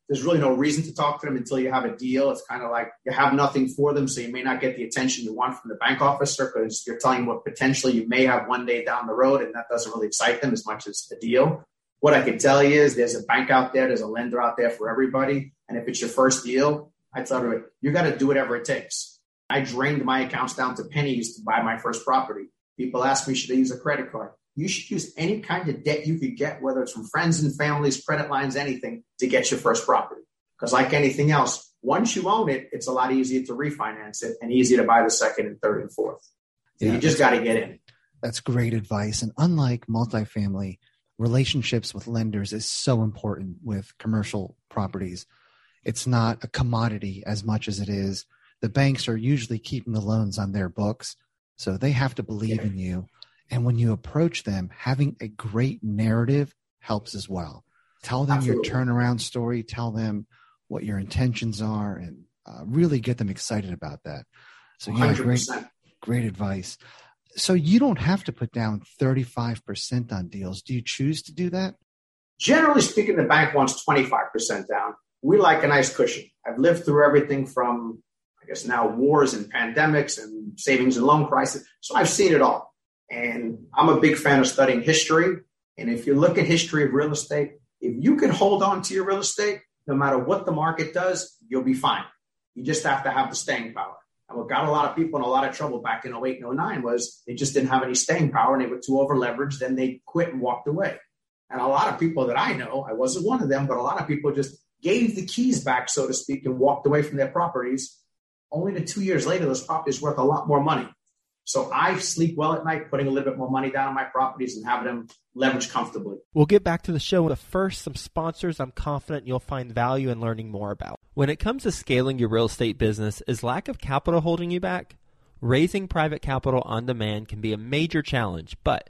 There's 0.07 0.23
really 0.23 0.39
no 0.39 0.53
reason 0.53 0.85
to 0.85 0.95
talk 0.95 1.19
to 1.19 1.27
them 1.27 1.35
until 1.35 1.59
you 1.59 1.73
have 1.73 1.83
a 1.83 1.93
deal. 1.93 2.31
It's 2.31 2.45
kind 2.49 2.63
of 2.63 2.71
like 2.71 2.87
you 3.05 3.11
have 3.11 3.33
nothing 3.33 3.67
for 3.67 3.93
them, 3.93 4.07
so 4.07 4.21
you 4.21 4.31
may 4.31 4.43
not 4.43 4.61
get 4.61 4.77
the 4.77 4.85
attention 4.85 5.25
you 5.25 5.33
want 5.33 5.57
from 5.57 5.67
the 5.67 5.75
bank 5.75 5.99
officer 5.99 6.53
because 6.53 6.85
you're 6.87 6.99
telling 6.99 7.17
them 7.17 7.25
what 7.25 7.43
potentially 7.43 7.91
you 7.91 8.07
may 8.07 8.23
have 8.23 8.47
one 8.47 8.65
day 8.65 8.85
down 8.85 9.07
the 9.07 9.13
road, 9.13 9.41
and 9.41 9.53
that 9.55 9.65
doesn't 9.69 9.93
really 9.93 10.07
excite 10.07 10.41
them 10.41 10.53
as 10.53 10.65
much 10.65 10.87
as 10.87 11.05
the 11.09 11.17
deal. 11.17 11.65
What 12.01 12.15
I 12.15 12.23
can 12.23 12.39
tell 12.39 12.63
you 12.63 12.81
is 12.81 12.95
there's 12.95 13.15
a 13.15 13.23
bank 13.23 13.49
out 13.51 13.73
there, 13.73 13.87
there's 13.87 14.01
a 14.01 14.07
lender 14.07 14.41
out 14.41 14.57
there 14.57 14.71
for 14.71 14.89
everybody. 14.89 15.53
And 15.69 15.77
if 15.77 15.87
it's 15.87 16.01
your 16.01 16.09
first 16.09 16.43
deal, 16.43 16.91
I 17.13 17.21
tell 17.21 17.37
everybody, 17.37 17.63
you 17.79 17.91
got 17.91 18.03
to 18.03 18.17
do 18.17 18.27
whatever 18.27 18.55
it 18.55 18.65
takes. 18.65 19.19
I 19.49 19.61
drained 19.61 20.03
my 20.03 20.21
accounts 20.21 20.55
down 20.55 20.75
to 20.75 20.85
pennies 20.85 21.35
to 21.35 21.43
buy 21.43 21.61
my 21.61 21.77
first 21.77 22.03
property. 22.03 22.45
People 22.75 23.03
ask 23.03 23.27
me, 23.27 23.35
should 23.35 23.51
I 23.51 23.57
use 23.57 23.71
a 23.71 23.77
credit 23.77 24.11
card? 24.11 24.31
You 24.55 24.67
should 24.67 24.89
use 24.89 25.13
any 25.15 25.41
kind 25.41 25.69
of 25.69 25.83
debt 25.83 26.07
you 26.07 26.17
could 26.17 26.37
get, 26.37 26.61
whether 26.61 26.81
it's 26.81 26.91
from 26.91 27.05
friends 27.05 27.41
and 27.43 27.55
families, 27.55 28.03
credit 28.03 28.29
lines, 28.29 28.55
anything, 28.55 29.03
to 29.19 29.27
get 29.27 29.51
your 29.51 29.59
first 29.59 29.85
property. 29.85 30.21
Because 30.57 30.73
like 30.73 30.93
anything 30.93 31.31
else, 31.31 31.71
once 31.83 32.15
you 32.15 32.27
own 32.27 32.49
it, 32.49 32.69
it's 32.71 32.87
a 32.87 32.91
lot 32.91 33.11
easier 33.11 33.45
to 33.45 33.53
refinance 33.53 34.23
it 34.23 34.37
and 34.41 34.51
easier 34.51 34.77
to 34.77 34.83
buy 34.83 35.03
the 35.03 35.09
second 35.09 35.47
and 35.47 35.61
third 35.61 35.81
and 35.81 35.93
fourth. 35.93 36.21
So 36.79 36.85
yeah, 36.87 36.93
you 36.93 36.99
just 36.99 37.19
got 37.19 37.31
to 37.31 37.43
get 37.43 37.57
in. 37.57 37.79
That's 38.23 38.39
great 38.39 38.73
advice. 38.73 39.21
And 39.21 39.31
unlike 39.37 39.85
multifamily, 39.87 40.79
relationships 41.17 41.93
with 41.93 42.07
lenders 42.07 42.53
is 42.53 42.65
so 42.65 43.03
important 43.03 43.57
with 43.63 43.97
commercial 43.97 44.57
properties. 44.69 45.25
It's 45.83 46.07
not 46.07 46.43
a 46.43 46.47
commodity 46.47 47.23
as 47.25 47.43
much 47.43 47.67
as 47.67 47.79
it 47.79 47.89
is. 47.89 48.25
The 48.61 48.69
banks 48.69 49.07
are 49.07 49.17
usually 49.17 49.59
keeping 49.59 49.93
the 49.93 50.01
loans 50.01 50.37
on 50.37 50.51
their 50.51 50.69
books, 50.69 51.15
so 51.55 51.77
they 51.77 51.91
have 51.91 52.15
to 52.15 52.23
believe 52.23 52.57
yeah. 52.57 52.63
in 52.63 52.77
you. 52.77 53.07
And 53.49 53.65
when 53.65 53.77
you 53.77 53.91
approach 53.91 54.43
them, 54.43 54.69
having 54.75 55.15
a 55.19 55.27
great 55.27 55.83
narrative 55.83 56.55
helps 56.79 57.15
as 57.15 57.27
well. 57.27 57.65
Tell 58.03 58.25
them 58.25 58.37
Absolutely. 58.37 58.67
your 58.67 58.75
turnaround 58.75 59.19
story, 59.19 59.63
tell 59.63 59.91
them 59.91 60.25
what 60.67 60.83
your 60.83 60.97
intentions 60.97 61.61
are, 61.61 61.95
and 61.95 62.23
uh, 62.45 62.63
really 62.65 62.99
get 62.99 63.17
them 63.17 63.29
excited 63.29 63.73
about 63.73 64.03
that. 64.05 64.25
So, 64.79 64.91
yeah, 64.91 65.13
100%. 65.13 65.23
great, 65.23 65.65
great 66.01 66.25
advice. 66.25 66.77
So, 67.35 67.53
you 67.53 67.79
don't 67.79 67.99
have 67.99 68.23
to 68.25 68.31
put 68.31 68.51
down 68.51 68.81
35% 68.99 70.11
on 70.11 70.27
deals. 70.27 70.61
Do 70.61 70.73
you 70.73 70.81
choose 70.83 71.21
to 71.23 71.33
do 71.33 71.49
that? 71.51 71.75
Generally 72.39 72.81
speaking, 72.81 73.15
the 73.15 73.23
bank 73.23 73.53
wants 73.53 73.83
25% 73.85 74.67
down. 74.67 74.95
We 75.21 75.37
like 75.37 75.63
a 75.63 75.67
nice 75.67 75.95
cushion. 75.95 76.25
I've 76.45 76.57
lived 76.57 76.83
through 76.83 77.05
everything 77.05 77.45
from, 77.45 78.01
I 78.41 78.47
guess, 78.47 78.65
now 78.65 78.87
wars 78.87 79.33
and 79.33 79.51
pandemics 79.51 80.21
and 80.21 80.59
savings 80.59 80.97
and 80.97 81.05
loan 81.05 81.27
crisis. 81.27 81.63
So, 81.79 81.95
I've 81.95 82.09
seen 82.09 82.33
it 82.33 82.41
all. 82.41 82.73
And 83.09 83.65
I'm 83.73 83.89
a 83.89 83.99
big 83.99 84.17
fan 84.17 84.39
of 84.39 84.47
studying 84.47 84.81
history. 84.81 85.37
And 85.77 85.89
if 85.89 86.05
you 86.05 86.15
look 86.15 86.37
at 86.37 86.45
history 86.45 86.85
of 86.85 86.93
real 86.93 87.11
estate, 87.11 87.53
if 87.79 87.95
you 87.97 88.15
can 88.15 88.29
hold 88.29 88.61
on 88.61 88.81
to 88.83 88.93
your 88.93 89.05
real 89.05 89.19
estate, 89.19 89.61
no 89.87 89.95
matter 89.95 90.17
what 90.17 90.45
the 90.45 90.51
market 90.51 90.93
does, 90.93 91.35
you'll 91.47 91.63
be 91.63 91.73
fine. 91.73 92.03
You 92.55 92.63
just 92.63 92.83
have 92.83 93.03
to 93.03 93.11
have 93.11 93.29
the 93.29 93.35
staying 93.35 93.73
power. 93.73 93.95
What 94.35 94.49
got 94.49 94.65
a 94.65 94.71
lot 94.71 94.89
of 94.89 94.95
people 94.95 95.19
in 95.19 95.25
a 95.25 95.29
lot 95.29 95.47
of 95.47 95.55
trouble 95.55 95.81
back 95.81 96.05
in 96.05 96.15
08 96.15 96.43
and 96.43 96.57
09 96.57 96.81
was 96.81 97.21
they 97.27 97.33
just 97.33 97.53
didn't 97.53 97.69
have 97.69 97.83
any 97.83 97.95
staying 97.95 98.31
power 98.31 98.55
and 98.55 98.63
they 98.63 98.69
were 98.69 98.79
too 98.79 98.99
over 98.99 99.15
leveraged. 99.15 99.59
Then 99.59 99.75
they 99.75 100.01
quit 100.05 100.29
and 100.29 100.41
walked 100.41 100.67
away. 100.67 100.97
And 101.49 101.61
a 101.61 101.67
lot 101.67 101.93
of 101.93 101.99
people 101.99 102.27
that 102.27 102.39
I 102.39 102.53
know, 102.53 102.85
I 102.87 102.93
wasn't 102.93 103.25
one 103.25 103.43
of 103.43 103.49
them, 103.49 103.67
but 103.67 103.77
a 103.77 103.81
lot 103.81 103.99
of 103.99 104.07
people 104.07 104.31
just 104.31 104.57
gave 104.81 105.15
the 105.15 105.25
keys 105.25 105.63
back, 105.63 105.89
so 105.89 106.07
to 106.07 106.13
speak, 106.13 106.45
and 106.45 106.57
walked 106.57 106.87
away 106.87 107.01
from 107.01 107.17
their 107.17 107.27
properties. 107.27 107.97
Only 108.51 108.73
to 108.73 108.85
two 108.85 109.01
years 109.01 109.27
later, 109.27 109.45
those 109.45 109.63
properties 109.63 110.01
worth 110.01 110.17
a 110.17 110.23
lot 110.23 110.47
more 110.47 110.61
money. 110.61 110.87
So 111.51 111.69
I 111.69 111.99
sleep 111.99 112.37
well 112.37 112.53
at 112.53 112.63
night, 112.63 112.89
putting 112.89 113.07
a 113.07 113.11
little 113.11 113.29
bit 113.29 113.37
more 113.37 113.51
money 113.51 113.69
down 113.71 113.89
on 113.89 113.93
my 113.93 114.05
properties 114.05 114.55
and 114.55 114.65
having 114.65 114.85
them 114.85 115.07
leverage 115.35 115.69
comfortably. 115.69 116.19
We'll 116.33 116.45
get 116.45 116.63
back 116.63 116.83
to 116.83 116.93
the 116.93 116.99
show. 116.99 117.27
But 117.27 117.39
first, 117.39 117.81
some 117.81 117.95
sponsors 117.95 118.61
I'm 118.61 118.71
confident 118.71 119.27
you'll 119.27 119.41
find 119.41 119.75
value 119.75 120.09
in 120.09 120.21
learning 120.21 120.49
more 120.49 120.71
about. 120.71 120.97
When 121.13 121.29
it 121.29 121.39
comes 121.39 121.63
to 121.63 121.73
scaling 121.73 122.19
your 122.19 122.29
real 122.29 122.45
estate 122.45 122.77
business, 122.77 123.21
is 123.27 123.43
lack 123.43 123.67
of 123.67 123.79
capital 123.79 124.21
holding 124.21 124.49
you 124.49 124.61
back? 124.61 124.95
Raising 125.41 125.89
private 125.89 126.21
capital 126.21 126.61
on 126.61 126.85
demand 126.85 127.27
can 127.27 127.41
be 127.41 127.51
a 127.51 127.57
major 127.57 128.01
challenge, 128.01 128.55
but 128.63 128.89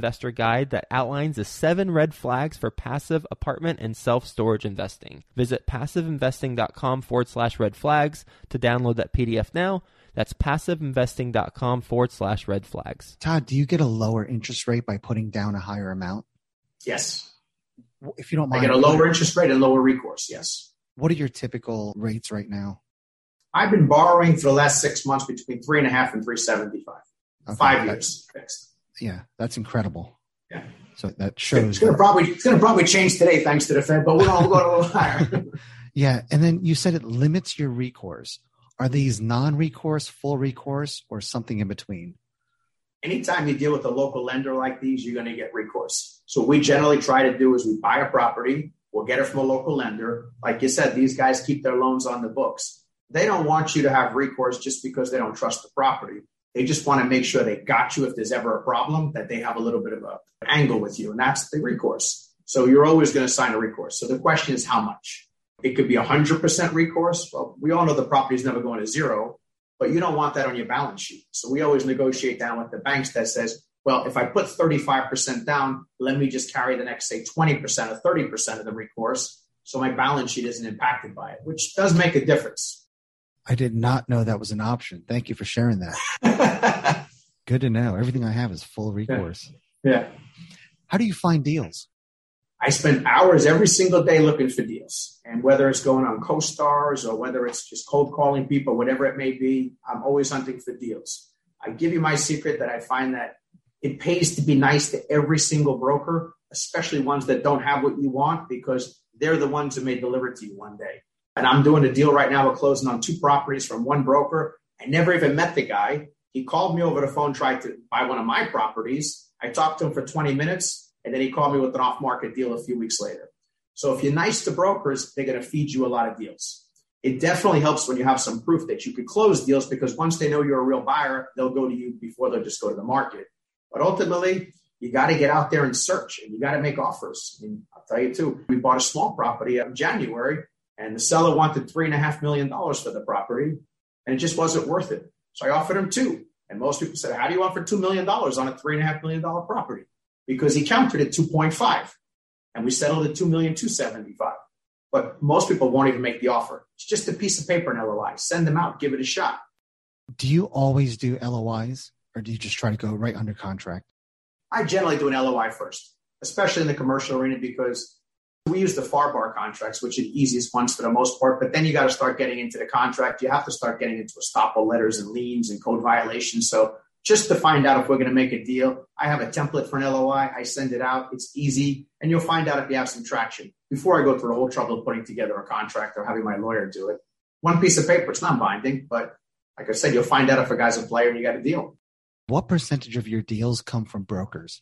investor 0.01 0.31
guide 0.31 0.71
that 0.71 0.87
outlines 0.89 1.35
the 1.35 1.45
seven 1.45 1.91
red 1.91 2.15
flags 2.15 2.57
for 2.57 2.71
passive 2.71 3.23
apartment 3.29 3.79
and 3.79 3.95
self 3.95 4.25
storage 4.25 4.65
investing. 4.65 5.23
Visit 5.35 5.67
passiveinvesting.com 5.67 7.03
forward 7.03 7.27
slash 7.27 7.59
red 7.59 7.75
flags 7.75 8.25
to 8.49 8.57
download 8.57 8.95
that 8.95 9.13
PDF 9.13 9.53
now. 9.53 9.83
That's 10.15 10.33
passiveinvesting.com 10.33 11.81
forward 11.81 12.11
slash 12.11 12.47
red 12.47 12.65
flags. 12.65 13.15
Todd, 13.19 13.45
do 13.45 13.55
you 13.55 13.67
get 13.67 13.79
a 13.79 13.85
lower 13.85 14.25
interest 14.25 14.67
rate 14.67 14.87
by 14.87 14.97
putting 14.97 15.29
down 15.29 15.53
a 15.53 15.59
higher 15.59 15.91
amount? 15.91 16.25
Yes. 16.83 17.31
If 18.17 18.31
you 18.31 18.39
don't 18.39 18.49
mind, 18.49 18.65
I 18.65 18.65
get 18.65 18.75
a 18.75 18.79
lower 18.79 19.05
interest 19.05 19.37
rate 19.37 19.51
and 19.51 19.61
lower 19.61 19.79
recourse. 19.79 20.29
Yes. 20.31 20.73
What 20.95 21.11
are 21.11 21.15
your 21.15 21.29
typical 21.29 21.93
rates 21.95 22.31
right 22.31 22.49
now? 22.49 22.81
I've 23.53 23.69
been 23.69 23.87
borrowing 23.87 24.35
for 24.37 24.47
the 24.47 24.53
last 24.53 24.81
six 24.81 25.05
months 25.05 25.25
between 25.25 25.61
three 25.61 25.77
and 25.77 25.85
a 25.85 25.91
half 25.91 26.15
and 26.15 26.23
three 26.23 26.37
seventy 26.37 26.83
five. 26.83 27.03
Okay. 27.47 27.57
Five 27.57 27.85
years 27.85 28.27
fixed 28.33 28.70
yeah, 28.99 29.21
that's 29.37 29.57
incredible. 29.57 30.19
Yeah. 30.49 30.63
So 30.95 31.09
that 31.17 31.39
shows. 31.39 31.69
It's 31.69 31.79
going 31.79 31.93
to 31.93 31.97
probably 31.97 32.29
it's 32.29 32.43
going 32.43 32.57
to 32.57 32.59
probably 32.59 32.83
change 32.83 33.17
today 33.17 33.43
thanks 33.43 33.67
to 33.67 33.73
the 33.73 33.81
Fed, 33.81 34.05
but 34.05 34.17
we're 34.17 34.25
going 34.25 34.43
to 34.43 34.49
go 34.49 34.53
a 34.53 34.57
little 34.69 34.83
higher. 34.83 35.45
yeah, 35.93 36.21
and 36.29 36.43
then 36.43 36.65
you 36.65 36.75
said 36.75 36.93
it 36.93 37.03
limits 37.03 37.57
your 37.57 37.69
recourse. 37.69 38.39
Are 38.79 38.89
these 38.89 39.21
non-recourse, 39.21 40.07
full 40.07 40.37
recourse, 40.37 41.03
or 41.09 41.21
something 41.21 41.59
in 41.59 41.67
between? 41.67 42.15
Anytime 43.03 43.47
you 43.47 43.57
deal 43.57 43.71
with 43.71 43.85
a 43.85 43.89
local 43.89 44.23
lender 44.25 44.53
like 44.53 44.81
these, 44.81 45.05
you're 45.05 45.15
going 45.15 45.27
to 45.27 45.35
get 45.35 45.53
recourse. 45.53 46.21
So 46.25 46.41
what 46.41 46.49
we 46.49 46.61
generally 46.61 46.99
try 46.99 47.23
to 47.23 47.37
do 47.37 47.53
is 47.55 47.65
we 47.65 47.77
buy 47.79 47.97
a 47.97 48.09
property, 48.09 48.73
we'll 48.91 49.05
get 49.05 49.19
it 49.19 49.25
from 49.25 49.39
a 49.39 49.43
local 49.43 49.75
lender. 49.75 50.29
Like 50.43 50.61
you 50.61 50.69
said, 50.69 50.95
these 50.95 51.15
guys 51.15 51.41
keep 51.41 51.63
their 51.63 51.75
loans 51.75 52.05
on 52.05 52.21
the 52.21 52.29
books. 52.29 52.83
They 53.09 53.25
don't 53.25 53.45
want 53.45 53.75
you 53.75 53.83
to 53.83 53.89
have 53.89 54.15
recourse 54.15 54.59
just 54.59 54.83
because 54.83 55.11
they 55.11 55.17
don't 55.17 55.35
trust 55.35 55.63
the 55.63 55.69
property. 55.75 56.21
They 56.53 56.65
just 56.65 56.85
want 56.85 57.01
to 57.01 57.09
make 57.09 57.25
sure 57.25 57.43
they 57.43 57.57
got 57.57 57.95
you 57.95 58.05
if 58.05 58.15
there's 58.15 58.31
ever 58.31 58.57
a 58.57 58.63
problem, 58.63 59.13
that 59.13 59.29
they 59.29 59.39
have 59.39 59.55
a 59.55 59.61
little 59.61 59.81
bit 59.81 59.93
of 59.93 60.03
a 60.03 60.19
angle 60.45 60.79
with 60.79 60.99
you. 60.99 61.11
And 61.11 61.19
that's 61.19 61.49
the 61.49 61.61
recourse. 61.61 62.29
So 62.45 62.65
you're 62.65 62.85
always 62.85 63.13
going 63.13 63.25
to 63.25 63.31
sign 63.31 63.53
a 63.53 63.57
recourse. 63.57 63.99
So 63.99 64.07
the 64.07 64.19
question 64.19 64.53
is 64.53 64.65
how 64.65 64.81
much? 64.81 65.29
It 65.63 65.75
could 65.75 65.87
be 65.87 65.95
100% 65.95 66.73
recourse. 66.73 67.29
Well, 67.31 67.55
we 67.61 67.71
all 67.71 67.85
know 67.85 67.93
the 67.93 68.03
property 68.03 68.35
is 68.35 68.43
never 68.43 68.61
going 68.61 68.79
to 68.79 68.87
zero, 68.87 69.39
but 69.79 69.91
you 69.91 69.99
don't 69.99 70.15
want 70.15 70.33
that 70.33 70.47
on 70.47 70.55
your 70.55 70.65
balance 70.65 71.01
sheet. 71.01 71.25
So 71.31 71.49
we 71.49 71.61
always 71.61 71.85
negotiate 71.85 72.39
down 72.39 72.59
with 72.59 72.71
the 72.71 72.79
banks 72.79 73.13
that 73.13 73.27
says, 73.27 73.63
well, 73.85 74.05
if 74.05 74.17
I 74.17 74.25
put 74.25 74.45
35% 74.45 75.45
down, 75.45 75.85
let 75.99 76.17
me 76.17 76.27
just 76.27 76.53
carry 76.53 76.77
the 76.77 76.83
next, 76.83 77.07
say, 77.07 77.23
20% 77.23 77.63
or 78.03 78.15
30% 78.15 78.59
of 78.59 78.65
the 78.65 78.73
recourse. 78.73 79.43
So 79.63 79.79
my 79.79 79.91
balance 79.91 80.31
sheet 80.31 80.45
isn't 80.45 80.65
impacted 80.65 81.15
by 81.15 81.31
it, 81.31 81.39
which 81.43 81.75
does 81.75 81.95
make 81.95 82.15
a 82.15 82.25
difference. 82.25 82.80
I 83.47 83.55
did 83.55 83.73
not 83.73 84.07
know 84.07 84.23
that 84.23 84.39
was 84.39 84.51
an 84.51 84.61
option. 84.61 85.03
Thank 85.07 85.29
you 85.29 85.35
for 85.35 85.45
sharing 85.45 85.79
that. 85.79 87.07
Good 87.47 87.61
to 87.61 87.69
know. 87.69 87.95
Everything 87.95 88.23
I 88.23 88.31
have 88.31 88.51
is 88.51 88.63
full 88.63 88.93
recourse. 88.93 89.51
Yeah. 89.83 90.07
How 90.87 90.97
do 90.97 91.05
you 91.05 91.13
find 91.13 91.43
deals? 91.43 91.87
I 92.63 92.69
spend 92.69 93.07
hours 93.07 93.47
every 93.47 93.67
single 93.67 94.03
day 94.03 94.19
looking 94.19 94.49
for 94.49 94.61
deals. 94.61 95.19
And 95.25 95.41
whether 95.41 95.67
it's 95.67 95.83
going 95.83 96.05
on 96.05 96.19
CoStars 96.19 97.07
or 97.07 97.15
whether 97.15 97.47
it's 97.47 97.67
just 97.67 97.87
cold 97.87 98.13
calling 98.13 98.47
people, 98.47 98.77
whatever 98.77 99.05
it 99.07 99.17
may 99.17 99.31
be, 99.31 99.73
I'm 99.87 100.03
always 100.03 100.29
hunting 100.29 100.59
for 100.59 100.77
deals. 100.77 101.29
I 101.65 101.71
give 101.71 101.91
you 101.91 101.99
my 101.99 102.15
secret 102.15 102.59
that 102.59 102.69
I 102.69 102.79
find 102.79 103.15
that 103.15 103.37
it 103.81 103.99
pays 103.99 104.35
to 104.35 104.41
be 104.43 104.53
nice 104.53 104.91
to 104.91 105.01
every 105.11 105.39
single 105.39 105.79
broker, 105.79 106.35
especially 106.51 106.99
ones 106.99 107.25
that 107.25 107.43
don't 107.43 107.63
have 107.63 107.83
what 107.83 107.99
you 107.99 108.11
want 108.11 108.47
because 108.47 109.01
they're 109.19 109.37
the 109.37 109.47
ones 109.47 109.75
who 109.75 109.81
may 109.81 109.99
deliver 109.99 110.31
to 110.31 110.45
you 110.45 110.55
one 110.55 110.77
day. 110.77 111.01
And 111.35 111.47
I'm 111.47 111.63
doing 111.63 111.85
a 111.85 111.93
deal 111.93 112.11
right 112.11 112.31
now. 112.31 112.47
We're 112.47 112.55
closing 112.55 112.89
on 112.89 113.01
two 113.01 113.17
properties 113.17 113.65
from 113.65 113.85
one 113.85 114.03
broker. 114.03 114.59
I 114.81 114.85
never 114.85 115.13
even 115.13 115.35
met 115.35 115.55
the 115.55 115.65
guy. 115.65 116.07
He 116.33 116.43
called 116.43 116.75
me 116.75 116.81
over 116.81 117.01
the 117.01 117.07
phone, 117.07 117.33
tried 117.33 117.61
to 117.61 117.77
buy 117.89 118.05
one 118.05 118.17
of 118.17 118.25
my 118.25 118.45
properties. 118.45 119.29
I 119.41 119.49
talked 119.49 119.79
to 119.79 119.87
him 119.87 119.93
for 119.93 120.05
20 120.05 120.33
minutes, 120.33 120.91
and 121.03 121.13
then 121.13 121.21
he 121.21 121.31
called 121.31 121.53
me 121.53 121.59
with 121.59 121.75
an 121.75 121.81
off 121.81 122.01
market 122.01 122.35
deal 122.35 122.53
a 122.53 122.63
few 122.63 122.77
weeks 122.77 122.99
later. 122.99 123.29
So 123.73 123.93
if 123.93 124.03
you're 124.03 124.13
nice 124.13 124.43
to 124.45 124.51
brokers, 124.51 125.13
they're 125.13 125.25
going 125.25 125.39
to 125.39 125.45
feed 125.45 125.71
you 125.71 125.85
a 125.85 125.87
lot 125.87 126.07
of 126.07 126.17
deals. 126.17 126.65
It 127.03 127.19
definitely 127.19 127.61
helps 127.61 127.87
when 127.87 127.97
you 127.97 128.03
have 128.03 128.21
some 128.21 128.41
proof 128.41 128.67
that 128.67 128.85
you 128.85 128.93
could 128.93 129.07
close 129.07 129.43
deals 129.43 129.65
because 129.65 129.95
once 129.95 130.19
they 130.19 130.29
know 130.29 130.43
you're 130.43 130.59
a 130.59 130.63
real 130.63 130.81
buyer, 130.81 131.29
they'll 131.35 131.53
go 131.53 131.67
to 131.67 131.73
you 131.73 131.97
before 131.99 132.29
they'll 132.29 132.43
just 132.43 132.61
go 132.61 132.69
to 132.69 132.75
the 132.75 132.83
market. 132.83 133.25
But 133.71 133.81
ultimately, 133.81 134.53
you 134.79 134.91
got 134.91 135.07
to 135.07 135.17
get 135.17 135.31
out 135.31 135.49
there 135.49 135.63
and 135.63 135.75
search 135.75 136.19
and 136.19 136.31
you 136.31 136.39
got 136.39 136.51
to 136.51 136.61
make 136.61 136.77
offers. 136.77 137.39
I 137.39 137.45
mean, 137.45 137.65
I'll 137.75 137.83
tell 137.87 137.99
you 137.99 138.13
too, 138.13 138.45
we 138.47 138.57
bought 138.57 138.77
a 138.77 138.81
small 138.81 139.15
property 139.15 139.57
in 139.57 139.73
January 139.73 140.43
and 140.77 140.95
the 140.95 140.99
seller 140.99 141.35
wanted 141.35 141.69
three 141.69 141.85
and 141.85 141.93
a 141.93 141.97
half 141.97 142.21
million 142.21 142.49
dollars 142.49 142.81
for 142.81 142.91
the 142.91 143.01
property 143.01 143.57
and 144.05 144.15
it 144.15 144.19
just 144.19 144.37
wasn't 144.37 144.67
worth 144.67 144.91
it. 144.91 145.11
So 145.33 145.47
I 145.47 145.51
offered 145.51 145.77
him 145.77 145.89
two. 145.89 146.25
And 146.49 146.59
most 146.59 146.79
people 146.81 146.95
said, 146.95 147.15
How 147.15 147.27
do 147.27 147.33
you 147.33 147.43
offer 147.43 147.61
$2 147.61 147.79
million 147.79 148.07
on 148.07 148.47
a 148.47 148.53
$3.5 148.53 149.01
million 149.01 149.21
property? 149.21 149.83
Because 150.27 150.53
he 150.53 150.65
countered 150.65 151.01
at 151.01 151.09
2.5 151.09 151.91
and 152.53 152.65
we 152.65 152.71
settled 152.71 153.07
at 153.07 153.15
2,275. 153.15 154.33
But 154.91 155.21
most 155.21 155.47
people 155.47 155.69
won't 155.69 155.87
even 155.87 156.01
make 156.01 156.19
the 156.19 156.27
offer. 156.27 156.67
It's 156.75 156.85
just 156.85 157.07
a 157.07 157.13
piece 157.13 157.39
of 157.39 157.47
paper 157.47 157.71
and 157.71 157.81
LOI. 157.81 158.13
Send 158.17 158.45
them 158.45 158.57
out, 158.57 158.79
give 158.79 158.93
it 158.93 158.99
a 158.99 159.05
shot. 159.05 159.39
Do 160.17 160.27
you 160.27 160.45
always 160.45 160.97
do 160.97 161.17
LOIs 161.21 161.91
or 162.15 162.21
do 162.21 162.31
you 162.31 162.37
just 162.37 162.57
try 162.57 162.71
to 162.71 162.77
go 162.77 162.93
right 162.93 163.15
under 163.15 163.33
contract? 163.33 163.85
I 164.51 164.65
generally 164.65 164.97
do 164.97 165.07
an 165.07 165.13
LOI 165.13 165.51
first, 165.51 165.95
especially 166.21 166.63
in 166.63 166.67
the 166.67 166.73
commercial 166.73 167.17
arena 167.17 167.37
because 167.39 167.97
we 168.47 168.59
use 168.59 168.75
the 168.75 168.81
FAR/BAR 168.81 169.33
contracts, 169.33 169.81
which 169.81 169.99
are 169.99 170.01
the 170.01 170.21
easiest 170.21 170.53
ones 170.53 170.75
for 170.75 170.81
the 170.81 170.89
most 170.89 171.19
part, 171.19 171.39
but 171.39 171.53
then 171.53 171.65
you 171.65 171.73
got 171.73 171.83
to 171.83 171.91
start 171.91 172.17
getting 172.17 172.39
into 172.39 172.57
the 172.57 172.65
contract. 172.65 173.21
You 173.21 173.29
have 173.29 173.45
to 173.45 173.51
start 173.51 173.79
getting 173.79 173.99
into 173.99 174.15
estoppel 174.15 174.67
letters 174.67 174.99
and 174.99 175.09
liens 175.09 175.49
and 175.49 175.63
code 175.63 175.81
violations. 175.81 176.49
So 176.49 176.75
just 177.03 177.27
to 177.29 177.35
find 177.35 177.65
out 177.65 177.81
if 177.81 177.89
we're 177.89 177.97
going 177.97 178.09
to 178.09 178.13
make 178.13 178.31
a 178.31 178.43
deal, 178.43 178.85
I 178.97 179.07
have 179.07 179.21
a 179.21 179.27
template 179.27 179.69
for 179.69 179.77
an 179.77 179.83
LOI. 179.83 180.29
I 180.35 180.43
send 180.43 180.71
it 180.71 180.81
out. 180.81 181.09
It's 181.13 181.35
easy, 181.35 181.87
and 181.99 182.09
you'll 182.09 182.19
find 182.19 182.47
out 182.47 182.63
if 182.63 182.69
you 182.69 182.75
have 182.77 182.89
some 182.89 183.03
traction 183.03 183.53
before 183.69 184.01
I 184.01 184.03
go 184.03 184.17
through 184.17 184.29
the 184.29 184.35
whole 184.35 184.49
trouble 184.49 184.79
of 184.79 184.85
putting 184.85 185.05
together 185.05 185.35
a 185.35 185.45
contract 185.45 185.97
or 185.97 186.05
having 186.05 186.23
my 186.23 186.37
lawyer 186.37 186.65
do 186.65 186.89
it. 186.89 186.97
One 187.41 187.59
piece 187.59 187.77
of 187.77 187.87
paper, 187.87 188.11
it's 188.11 188.21
not 188.21 188.39
binding, 188.39 188.87
but 188.89 189.15
like 189.57 189.69
I 189.69 189.73
said, 189.73 189.93
you'll 189.93 190.03
find 190.03 190.29
out 190.29 190.39
if 190.39 190.51
a 190.51 190.57
guy's 190.57 190.77
a 190.77 190.83
player 190.83 191.09
and 191.09 191.17
you 191.17 191.23
got 191.23 191.35
a 191.35 191.41
deal. 191.41 191.77
What 192.27 192.47
percentage 192.47 192.97
of 192.97 193.07
your 193.07 193.21
deals 193.21 193.61
come 193.61 193.85
from 193.85 194.03
brokers? 194.03 194.61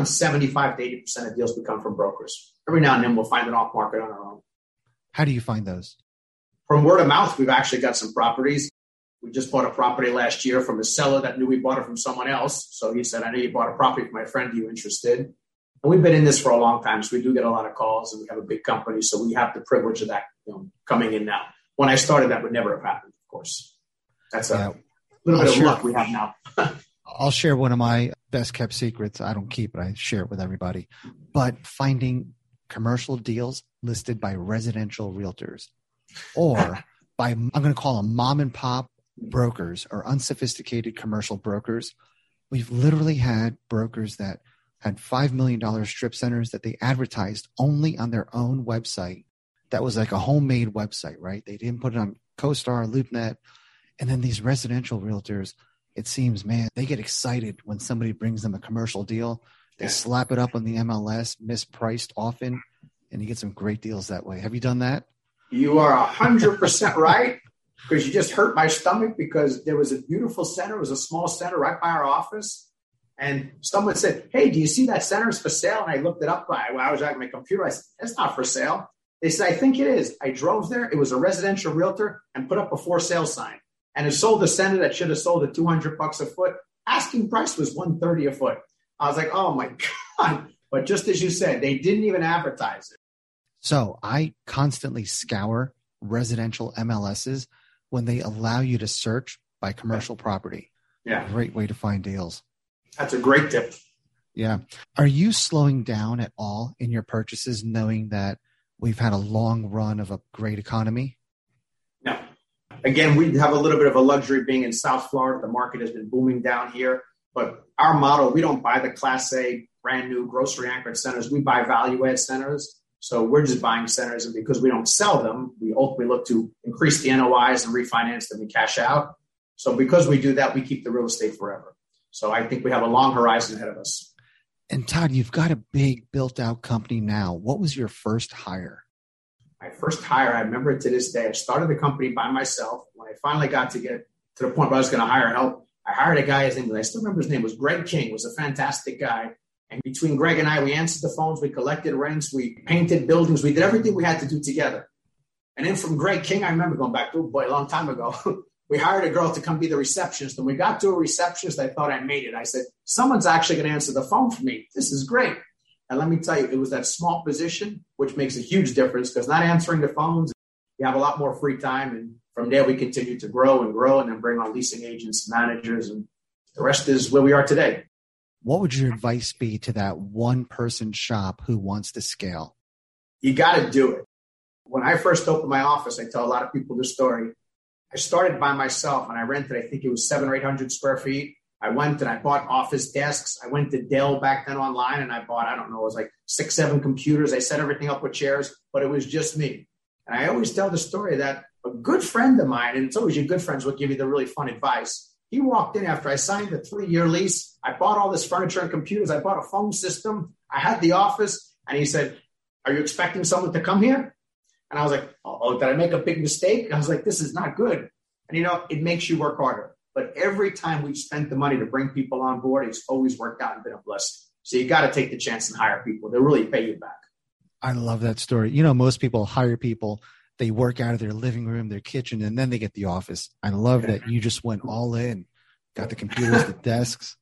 Around 0.00 0.06
75 0.06 0.78
to 0.78 0.82
80% 0.82 1.28
of 1.28 1.36
deals 1.36 1.58
we 1.58 1.62
come 1.62 1.82
from 1.82 1.94
brokers. 1.94 2.54
Every 2.66 2.80
now 2.80 2.94
and 2.94 3.04
then 3.04 3.16
we'll 3.16 3.26
find 3.26 3.46
an 3.46 3.52
off 3.52 3.74
market 3.74 4.00
on 4.00 4.10
our 4.10 4.24
own. 4.24 4.40
How 5.12 5.26
do 5.26 5.30
you 5.30 5.42
find 5.42 5.66
those? 5.66 5.98
From 6.68 6.84
word 6.84 7.00
of 7.00 7.06
mouth, 7.06 7.38
we've 7.38 7.50
actually 7.50 7.82
got 7.82 7.98
some 7.98 8.14
properties. 8.14 8.70
We 9.22 9.30
just 9.30 9.52
bought 9.52 9.66
a 9.66 9.70
property 9.70 10.10
last 10.10 10.46
year 10.46 10.62
from 10.62 10.80
a 10.80 10.84
seller 10.84 11.20
that 11.20 11.38
knew 11.38 11.46
we 11.46 11.58
bought 11.58 11.76
it 11.76 11.84
from 11.84 11.98
someone 11.98 12.28
else. 12.28 12.68
So 12.70 12.94
he 12.94 13.04
said, 13.04 13.24
I 13.24 13.30
know 13.30 13.36
you 13.36 13.52
bought 13.52 13.68
a 13.68 13.74
property 13.74 14.06
from 14.06 14.14
my 14.14 14.24
friend. 14.24 14.54
Are 14.54 14.56
you 14.56 14.70
interested? 14.70 15.18
And 15.18 15.34
we've 15.90 16.02
been 16.02 16.14
in 16.14 16.24
this 16.24 16.40
for 16.40 16.50
a 16.50 16.56
long 16.56 16.82
time. 16.82 17.02
So 17.02 17.18
we 17.18 17.22
do 17.22 17.34
get 17.34 17.44
a 17.44 17.50
lot 17.50 17.66
of 17.66 17.74
calls 17.74 18.14
and 18.14 18.22
we 18.22 18.28
have 18.30 18.38
a 18.38 18.46
big 18.46 18.62
company. 18.62 19.02
So 19.02 19.22
we 19.22 19.34
have 19.34 19.52
the 19.52 19.60
privilege 19.60 20.00
of 20.00 20.08
that 20.08 20.22
you 20.46 20.54
know, 20.54 20.70
coming 20.86 21.12
in 21.12 21.26
now. 21.26 21.42
When 21.76 21.90
I 21.90 21.96
started, 21.96 22.30
that 22.30 22.42
would 22.42 22.52
never 22.52 22.74
have 22.74 22.84
happened, 22.84 23.12
of 23.12 23.30
course. 23.30 23.76
That's 24.32 24.50
a 24.50 24.54
yeah. 24.54 24.72
little 25.26 25.42
I'll 25.42 25.46
bit 25.46 25.58
of 25.58 25.62
luck 25.62 25.84
we 25.84 25.92
have 25.92 26.08
now. 26.08 26.34
I'll 27.06 27.30
share 27.30 27.54
one 27.54 27.72
of 27.72 27.78
my 27.78 28.12
best 28.30 28.54
kept 28.54 28.72
secrets. 28.72 29.20
I 29.20 29.34
don't 29.34 29.50
keep 29.50 29.74
it, 29.74 29.80
I 29.80 29.92
share 29.94 30.22
it 30.22 30.30
with 30.30 30.40
everybody. 30.40 30.88
But 31.32 31.66
finding 31.66 32.34
commercial 32.68 33.16
deals 33.16 33.62
listed 33.82 34.20
by 34.20 34.34
residential 34.34 35.12
realtors 35.12 35.68
or 36.34 36.84
by, 37.16 37.30
I'm 37.30 37.50
going 37.50 37.74
to 37.74 37.74
call 37.74 37.96
them 37.96 38.14
mom 38.14 38.40
and 38.40 38.52
pop 38.52 38.90
brokers 39.16 39.86
or 39.90 40.06
unsophisticated 40.06 40.96
commercial 40.96 41.36
brokers. 41.36 41.94
We've 42.50 42.70
literally 42.70 43.16
had 43.16 43.58
brokers 43.68 44.16
that 44.16 44.40
had 44.78 44.96
$5 44.96 45.32
million 45.32 45.84
strip 45.84 46.14
centers 46.14 46.50
that 46.50 46.62
they 46.62 46.76
advertised 46.80 47.48
only 47.58 47.98
on 47.98 48.10
their 48.10 48.34
own 48.34 48.64
website. 48.64 49.24
That 49.70 49.82
was 49.82 49.96
like 49.96 50.12
a 50.12 50.18
homemade 50.18 50.68
website, 50.68 51.16
right? 51.18 51.44
They 51.46 51.58
didn't 51.58 51.82
put 51.82 51.94
it 51.94 51.98
on 51.98 52.16
CoStar, 52.38 52.90
LoopNet. 52.90 53.36
And 53.98 54.08
then 54.08 54.22
these 54.22 54.40
residential 54.40 55.00
realtors 55.00 55.52
it 56.00 56.08
seems, 56.08 56.46
man, 56.46 56.70
they 56.74 56.86
get 56.86 56.98
excited 56.98 57.58
when 57.64 57.78
somebody 57.78 58.12
brings 58.12 58.42
them 58.42 58.54
a 58.54 58.58
commercial 58.58 59.04
deal. 59.04 59.42
They 59.78 59.86
slap 59.86 60.32
it 60.32 60.38
up 60.38 60.54
on 60.54 60.64
the 60.64 60.76
MLS, 60.76 61.36
mispriced 61.36 62.12
often, 62.16 62.62
and 63.12 63.20
you 63.20 63.28
get 63.28 63.36
some 63.36 63.50
great 63.50 63.82
deals 63.82 64.08
that 64.08 64.24
way. 64.24 64.40
Have 64.40 64.54
you 64.54 64.60
done 64.60 64.78
that? 64.78 65.04
You 65.50 65.78
are 65.78 65.92
a 65.92 66.04
hundred 66.04 66.58
percent 66.58 66.96
right 66.96 67.38
because 67.88 68.06
you 68.06 68.14
just 68.14 68.32
hurt 68.32 68.54
my 68.54 68.66
stomach 68.66 69.16
because 69.18 69.64
there 69.64 69.76
was 69.76 69.92
a 69.92 70.00
beautiful 70.00 70.46
center. 70.46 70.76
It 70.76 70.80
was 70.80 70.90
a 70.90 70.96
small 70.96 71.28
center 71.28 71.58
right 71.58 71.78
by 71.78 71.90
our 71.90 72.04
office. 72.04 72.70
And 73.18 73.52
someone 73.60 73.96
said, 73.96 74.30
Hey, 74.32 74.48
do 74.48 74.58
you 74.58 74.66
see 74.66 74.86
that 74.86 75.02
center 75.02 75.28
is 75.28 75.38
for 75.38 75.50
sale? 75.50 75.84
And 75.86 75.90
I 75.90 76.02
looked 76.02 76.22
it 76.22 76.30
up. 76.30 76.48
By, 76.48 76.68
I 76.78 76.92
was 76.92 77.02
at 77.02 77.18
my 77.18 77.26
computer. 77.26 77.66
I 77.66 77.70
said, 77.70 77.84
That's 77.98 78.16
not 78.16 78.34
for 78.34 78.44
sale. 78.44 78.90
They 79.20 79.28
said, 79.28 79.50
I 79.50 79.52
think 79.52 79.78
it 79.78 79.86
is. 79.86 80.16
I 80.22 80.30
drove 80.30 80.70
there. 80.70 80.88
It 80.88 80.96
was 80.96 81.12
a 81.12 81.16
residential 81.18 81.74
realtor 81.74 82.22
and 82.34 82.48
put 82.48 82.56
up 82.56 82.72
a 82.72 82.78
for 82.78 83.00
sale 83.00 83.26
sign 83.26 83.60
and 83.94 84.06
it 84.06 84.12
sold 84.12 84.42
a 84.42 84.48
center 84.48 84.78
that 84.78 84.94
should 84.94 85.08
have 85.08 85.18
sold 85.18 85.44
at 85.44 85.54
200 85.54 85.98
bucks 85.98 86.20
a 86.20 86.26
foot. 86.26 86.56
Asking 86.86 87.28
price 87.28 87.56
was 87.56 87.74
130 87.74 88.26
a 88.26 88.32
foot. 88.32 88.58
I 88.98 89.08
was 89.08 89.16
like, 89.16 89.30
oh 89.32 89.54
my 89.54 89.70
God. 90.18 90.48
But 90.70 90.86
just 90.86 91.08
as 91.08 91.22
you 91.22 91.30
said, 91.30 91.60
they 91.60 91.78
didn't 91.78 92.04
even 92.04 92.22
advertise 92.22 92.92
it. 92.92 92.98
So 93.60 93.98
I 94.02 94.34
constantly 94.46 95.04
scour 95.04 95.74
residential 96.00 96.72
MLSs 96.78 97.46
when 97.90 98.04
they 98.04 98.20
allow 98.20 98.60
you 98.60 98.78
to 98.78 98.86
search 98.86 99.38
by 99.60 99.72
commercial 99.72 100.16
property. 100.16 100.70
Yeah. 101.04 101.28
Great 101.28 101.54
way 101.54 101.66
to 101.66 101.74
find 101.74 102.02
deals. 102.02 102.42
That's 102.96 103.12
a 103.12 103.18
great 103.18 103.50
tip. 103.50 103.74
Yeah. 104.34 104.58
Are 104.96 105.06
you 105.06 105.32
slowing 105.32 105.82
down 105.82 106.20
at 106.20 106.32
all 106.38 106.74
in 106.78 106.90
your 106.90 107.02
purchases, 107.02 107.64
knowing 107.64 108.10
that 108.10 108.38
we've 108.78 108.98
had 108.98 109.12
a 109.12 109.18
long 109.18 109.66
run 109.66 110.00
of 110.00 110.10
a 110.10 110.20
great 110.32 110.58
economy? 110.58 111.18
Again, 112.84 113.16
we 113.16 113.36
have 113.38 113.52
a 113.52 113.58
little 113.58 113.78
bit 113.78 113.86
of 113.86 113.96
a 113.96 114.00
luxury 114.00 114.44
being 114.44 114.62
in 114.62 114.72
South 114.72 115.10
Florida. 115.10 115.40
The 115.40 115.52
market 115.52 115.80
has 115.80 115.90
been 115.90 116.08
booming 116.08 116.42
down 116.42 116.72
here. 116.72 117.02
But 117.34 117.64
our 117.78 117.94
model, 117.94 118.32
we 118.32 118.40
don't 118.40 118.62
buy 118.62 118.80
the 118.80 118.90
Class 118.90 119.32
A 119.34 119.66
brand 119.82 120.10
new 120.10 120.26
grocery 120.26 120.68
anchored 120.68 120.96
centers. 120.96 121.30
We 121.30 121.40
buy 121.40 121.62
value 121.64 122.06
add 122.06 122.18
centers. 122.18 122.80
So 123.00 123.22
we're 123.22 123.46
just 123.46 123.62
buying 123.62 123.86
centers, 123.86 124.26
and 124.26 124.34
because 124.34 124.60
we 124.60 124.68
don't 124.68 124.86
sell 124.86 125.22
them, 125.22 125.56
we 125.58 125.72
ultimately 125.74 126.06
look 126.06 126.26
to 126.26 126.52
increase 126.64 127.00
the 127.00 127.08
NOIs 127.08 127.64
and 127.64 127.74
refinance 127.74 128.28
them 128.28 128.42
and 128.42 128.52
cash 128.52 128.76
out. 128.76 129.14
So 129.56 129.74
because 129.74 130.06
we 130.06 130.20
do 130.20 130.34
that, 130.34 130.54
we 130.54 130.60
keep 130.60 130.84
the 130.84 130.90
real 130.90 131.06
estate 131.06 131.36
forever. 131.36 131.74
So 132.10 132.30
I 132.30 132.46
think 132.46 132.62
we 132.62 132.70
have 132.72 132.82
a 132.82 132.86
long 132.86 133.14
horizon 133.14 133.56
ahead 133.56 133.68
of 133.68 133.78
us. 133.78 134.12
And 134.68 134.86
Todd, 134.86 135.12
you've 135.12 135.32
got 135.32 135.50
a 135.50 135.56
big 135.56 136.12
built 136.12 136.38
out 136.38 136.60
company 136.60 137.00
now. 137.00 137.32
What 137.32 137.58
was 137.58 137.74
your 137.74 137.88
first 137.88 138.32
hire? 138.32 138.84
My 139.60 139.70
first 139.70 140.02
hire, 140.02 140.34
I 140.34 140.40
remember 140.40 140.70
it 140.70 140.80
to 140.82 140.90
this 140.90 141.12
day. 141.12 141.28
I 141.28 141.32
started 141.32 141.68
the 141.68 141.76
company 141.76 142.10
by 142.10 142.30
myself. 142.30 142.84
When 142.94 143.08
I 143.08 143.12
finally 143.22 143.48
got 143.48 143.70
to 143.70 143.78
get 143.78 144.08
to 144.36 144.46
the 144.46 144.52
point 144.52 144.70
where 144.70 144.76
I 144.76 144.80
was 144.80 144.90
going 144.90 145.00
to 145.00 145.06
hire 145.06 145.28
help, 145.34 145.66
I 145.86 145.92
hired 145.92 146.18
a 146.18 146.22
guy. 146.22 146.46
His 146.46 146.56
name, 146.56 146.74
I 146.74 146.82
still 146.82 147.02
remember 147.02 147.22
his 147.22 147.30
name 147.30 147.42
was 147.42 147.54
Greg 147.54 147.86
King. 147.86 148.12
Was 148.12 148.24
a 148.24 148.40
fantastic 148.40 148.98
guy. 148.98 149.32
And 149.70 149.80
between 149.82 150.16
Greg 150.16 150.38
and 150.38 150.48
I, 150.48 150.62
we 150.64 150.72
answered 150.72 151.08
the 151.08 151.14
phones, 151.14 151.40
we 151.40 151.48
collected 151.48 151.94
rents, 151.94 152.32
we 152.34 152.56
painted 152.66 153.06
buildings, 153.06 153.44
we 153.44 153.52
did 153.52 153.62
everything 153.62 153.94
we 153.94 154.02
had 154.02 154.18
to 154.20 154.26
do 154.26 154.40
together. 154.40 154.88
And 155.56 155.66
then 155.66 155.76
from 155.76 155.96
Greg 155.96 156.24
King, 156.24 156.42
I 156.42 156.50
remember 156.50 156.76
going 156.76 156.92
back 156.92 157.12
to 157.12 157.22
boy 157.22 157.46
a 157.46 157.50
long 157.50 157.68
time 157.68 157.88
ago. 157.88 158.14
we 158.68 158.78
hired 158.78 159.04
a 159.04 159.10
girl 159.10 159.32
to 159.32 159.40
come 159.40 159.58
be 159.58 159.68
the 159.68 159.76
receptionist. 159.76 160.38
And 160.38 160.46
we 160.46 160.54
got 160.54 160.80
to 160.80 160.88
a 160.88 160.94
receptionist. 160.94 161.58
I 161.58 161.68
thought 161.68 161.92
I 161.92 162.00
made 162.00 162.24
it. 162.24 162.34
I 162.34 162.44
said, 162.44 162.64
someone's 162.84 163.26
actually 163.26 163.56
going 163.56 163.68
to 163.68 163.74
answer 163.74 163.92
the 163.92 164.02
phone 164.02 164.30
for 164.30 164.42
me. 164.42 164.68
This 164.74 164.90
is 164.90 165.04
great. 165.04 165.36
And 165.90 165.98
let 165.98 166.08
me 166.08 166.18
tell 166.18 166.38
you, 166.38 166.46
it 166.46 166.58
was 166.58 166.70
that 166.70 166.86
small 166.86 167.24
position, 167.24 167.84
which 167.96 168.16
makes 168.16 168.36
a 168.36 168.40
huge 168.40 168.74
difference 168.74 169.10
because 169.10 169.26
not 169.26 169.42
answering 169.42 169.80
the 169.80 169.88
phones, 169.88 170.32
you 170.78 170.86
have 170.86 170.94
a 170.94 170.98
lot 170.98 171.18
more 171.18 171.34
free 171.34 171.58
time. 171.58 171.96
And 171.96 172.14
from 172.32 172.48
there, 172.48 172.62
we 172.64 172.76
continue 172.76 173.18
to 173.18 173.28
grow 173.28 173.62
and 173.62 173.72
grow 173.72 173.98
and 173.98 174.08
then 174.08 174.20
bring 174.20 174.38
on 174.38 174.54
leasing 174.54 174.84
agents, 174.84 175.28
managers, 175.28 175.90
and 175.90 176.06
the 176.54 176.62
rest 176.62 176.88
is 176.88 177.10
where 177.10 177.22
we 177.22 177.32
are 177.32 177.44
today. 177.44 177.86
What 178.42 178.60
would 178.60 178.72
your 178.72 178.92
advice 178.92 179.32
be 179.32 179.58
to 179.58 179.72
that 179.72 179.98
one 179.98 180.44
person 180.44 180.92
shop 180.92 181.42
who 181.46 181.58
wants 181.58 181.92
to 181.92 182.00
scale? 182.00 182.56
You 183.20 183.34
got 183.34 183.56
to 183.56 183.68
do 183.68 183.90
it. 183.96 184.04
When 184.62 184.84
I 184.84 184.96
first 184.96 185.26
opened 185.26 185.50
my 185.50 185.60
office, 185.60 185.98
I 185.98 186.04
tell 186.10 186.24
a 186.24 186.28
lot 186.28 186.44
of 186.44 186.52
people 186.52 186.76
this 186.76 186.94
story. 186.94 187.32
I 187.92 187.96
started 187.96 188.38
by 188.38 188.52
myself 188.52 189.08
and 189.08 189.18
I 189.18 189.22
rented, 189.22 189.56
I 189.56 189.66
think 189.66 189.84
it 189.84 189.90
was 189.90 190.08
seven 190.08 190.28
or 190.28 190.36
800 190.36 190.70
square 190.70 190.96
feet. 190.96 191.34
I 191.62 191.70
went 191.70 192.00
and 192.00 192.10
I 192.10 192.16
bought 192.16 192.48
office 192.48 192.90
desks. 192.90 193.38
I 193.44 193.48
went 193.48 193.70
to 193.72 193.82
Dell 193.82 194.18
back 194.18 194.46
then 194.46 194.56
online 194.56 195.02
and 195.02 195.12
I 195.12 195.24
bought, 195.24 195.46
I 195.46 195.56
don't 195.56 195.70
know, 195.70 195.80
it 195.80 195.84
was 195.84 195.94
like 195.94 196.10
six, 196.26 196.54
seven 196.54 196.80
computers. 196.80 197.32
I 197.32 197.38
set 197.38 197.60
everything 197.60 197.90
up 197.90 198.02
with 198.02 198.12
chairs, 198.12 198.54
but 198.72 198.82
it 198.82 198.88
was 198.88 199.04
just 199.04 199.36
me. 199.36 199.68
And 200.06 200.18
I 200.18 200.28
always 200.28 200.52
tell 200.52 200.70
the 200.70 200.78
story 200.78 201.16
that 201.18 201.44
a 201.64 201.70
good 201.70 202.02
friend 202.02 202.40
of 202.40 202.48
mine, 202.48 202.76
and 202.76 202.86
it's 202.86 202.96
always 202.96 203.16
your 203.16 203.26
good 203.26 203.42
friends 203.42 203.64
will 203.64 203.76
give 203.76 203.90
you 203.90 203.96
the 203.96 204.06
really 204.06 204.26
fun 204.26 204.48
advice. 204.48 205.12
He 205.30 205.40
walked 205.40 205.76
in 205.76 205.86
after 205.86 206.08
I 206.08 206.16
signed 206.16 206.50
the 206.50 206.60
three 206.60 206.86
year 206.86 207.06
lease. 207.06 207.58
I 207.62 207.74
bought 207.74 207.98
all 207.98 208.10
this 208.10 208.26
furniture 208.26 208.60
and 208.60 208.70
computers. 208.70 209.10
I 209.10 209.20
bought 209.20 209.38
a 209.38 209.48
phone 209.48 209.72
system. 209.72 210.34
I 210.50 210.58
had 210.58 210.80
the 210.80 210.92
office. 210.92 211.54
And 211.68 211.78
he 211.78 211.84
said, 211.84 212.18
Are 212.64 212.72
you 212.72 212.80
expecting 212.80 213.22
someone 213.24 213.52
to 213.52 213.60
come 213.60 213.82
here? 213.82 214.16
And 214.70 214.78
I 214.80 214.82
was 214.82 214.90
like, 214.90 215.08
Oh, 215.24 215.58
did 215.58 215.68
I 215.68 215.74
make 215.74 215.92
a 215.92 215.98
big 215.98 216.20
mistake? 216.20 216.72
I 216.72 216.76
was 216.78 216.88
like, 216.88 217.04
This 217.04 217.20
is 217.20 217.32
not 217.32 217.56
good. 217.56 217.90
And 218.28 218.38
you 218.38 218.42
know, 218.42 218.64
it 218.68 218.82
makes 218.82 219.08
you 219.08 219.18
work 219.18 219.36
harder. 219.38 219.76
But 219.94 220.12
every 220.16 220.52
time 220.52 220.82
we've 220.82 220.96
spent 220.96 221.30
the 221.30 221.36
money 221.36 221.58
to 221.58 221.66
bring 221.66 221.88
people 221.88 222.22
on 222.22 222.40
board, 222.40 222.68
it's 222.68 222.84
always 222.88 223.18
worked 223.18 223.42
out 223.42 223.56
and 223.56 223.64
been 223.64 223.72
a 223.72 223.82
blessing. 223.84 224.28
So 224.42 224.56
you 224.56 224.66
got 224.66 224.82
to 224.82 224.92
take 224.92 225.10
the 225.10 225.18
chance 225.18 225.50
and 225.50 225.58
hire 225.58 225.82
people. 225.84 226.10
They'll 226.10 226.22
really 226.22 226.46
pay 226.46 226.66
you 226.66 226.76
back. 226.76 226.96
I 227.62 227.72
love 227.72 228.00
that 228.00 228.18
story. 228.18 228.50
You 228.50 228.62
know, 228.62 228.72
most 228.72 229.00
people 229.00 229.26
hire 229.26 229.56
people, 229.56 230.00
they 230.38 230.50
work 230.50 230.80
out 230.80 230.94
of 230.94 231.00
their 231.00 231.12
living 231.12 231.46
room, 231.46 231.68
their 231.68 231.80
kitchen, 231.80 232.22
and 232.22 232.38
then 232.38 232.50
they 232.50 232.58
get 232.58 232.72
the 232.72 232.86
office. 232.86 233.28
I 233.42 233.50
love 233.50 233.82
that 233.82 234.08
you 234.08 234.20
just 234.20 234.42
went 234.42 234.64
all 234.64 234.94
in, 234.94 235.26
got 235.76 235.90
the 235.90 235.96
computers, 235.96 236.44
the 236.44 236.54
desks. 236.54 237.16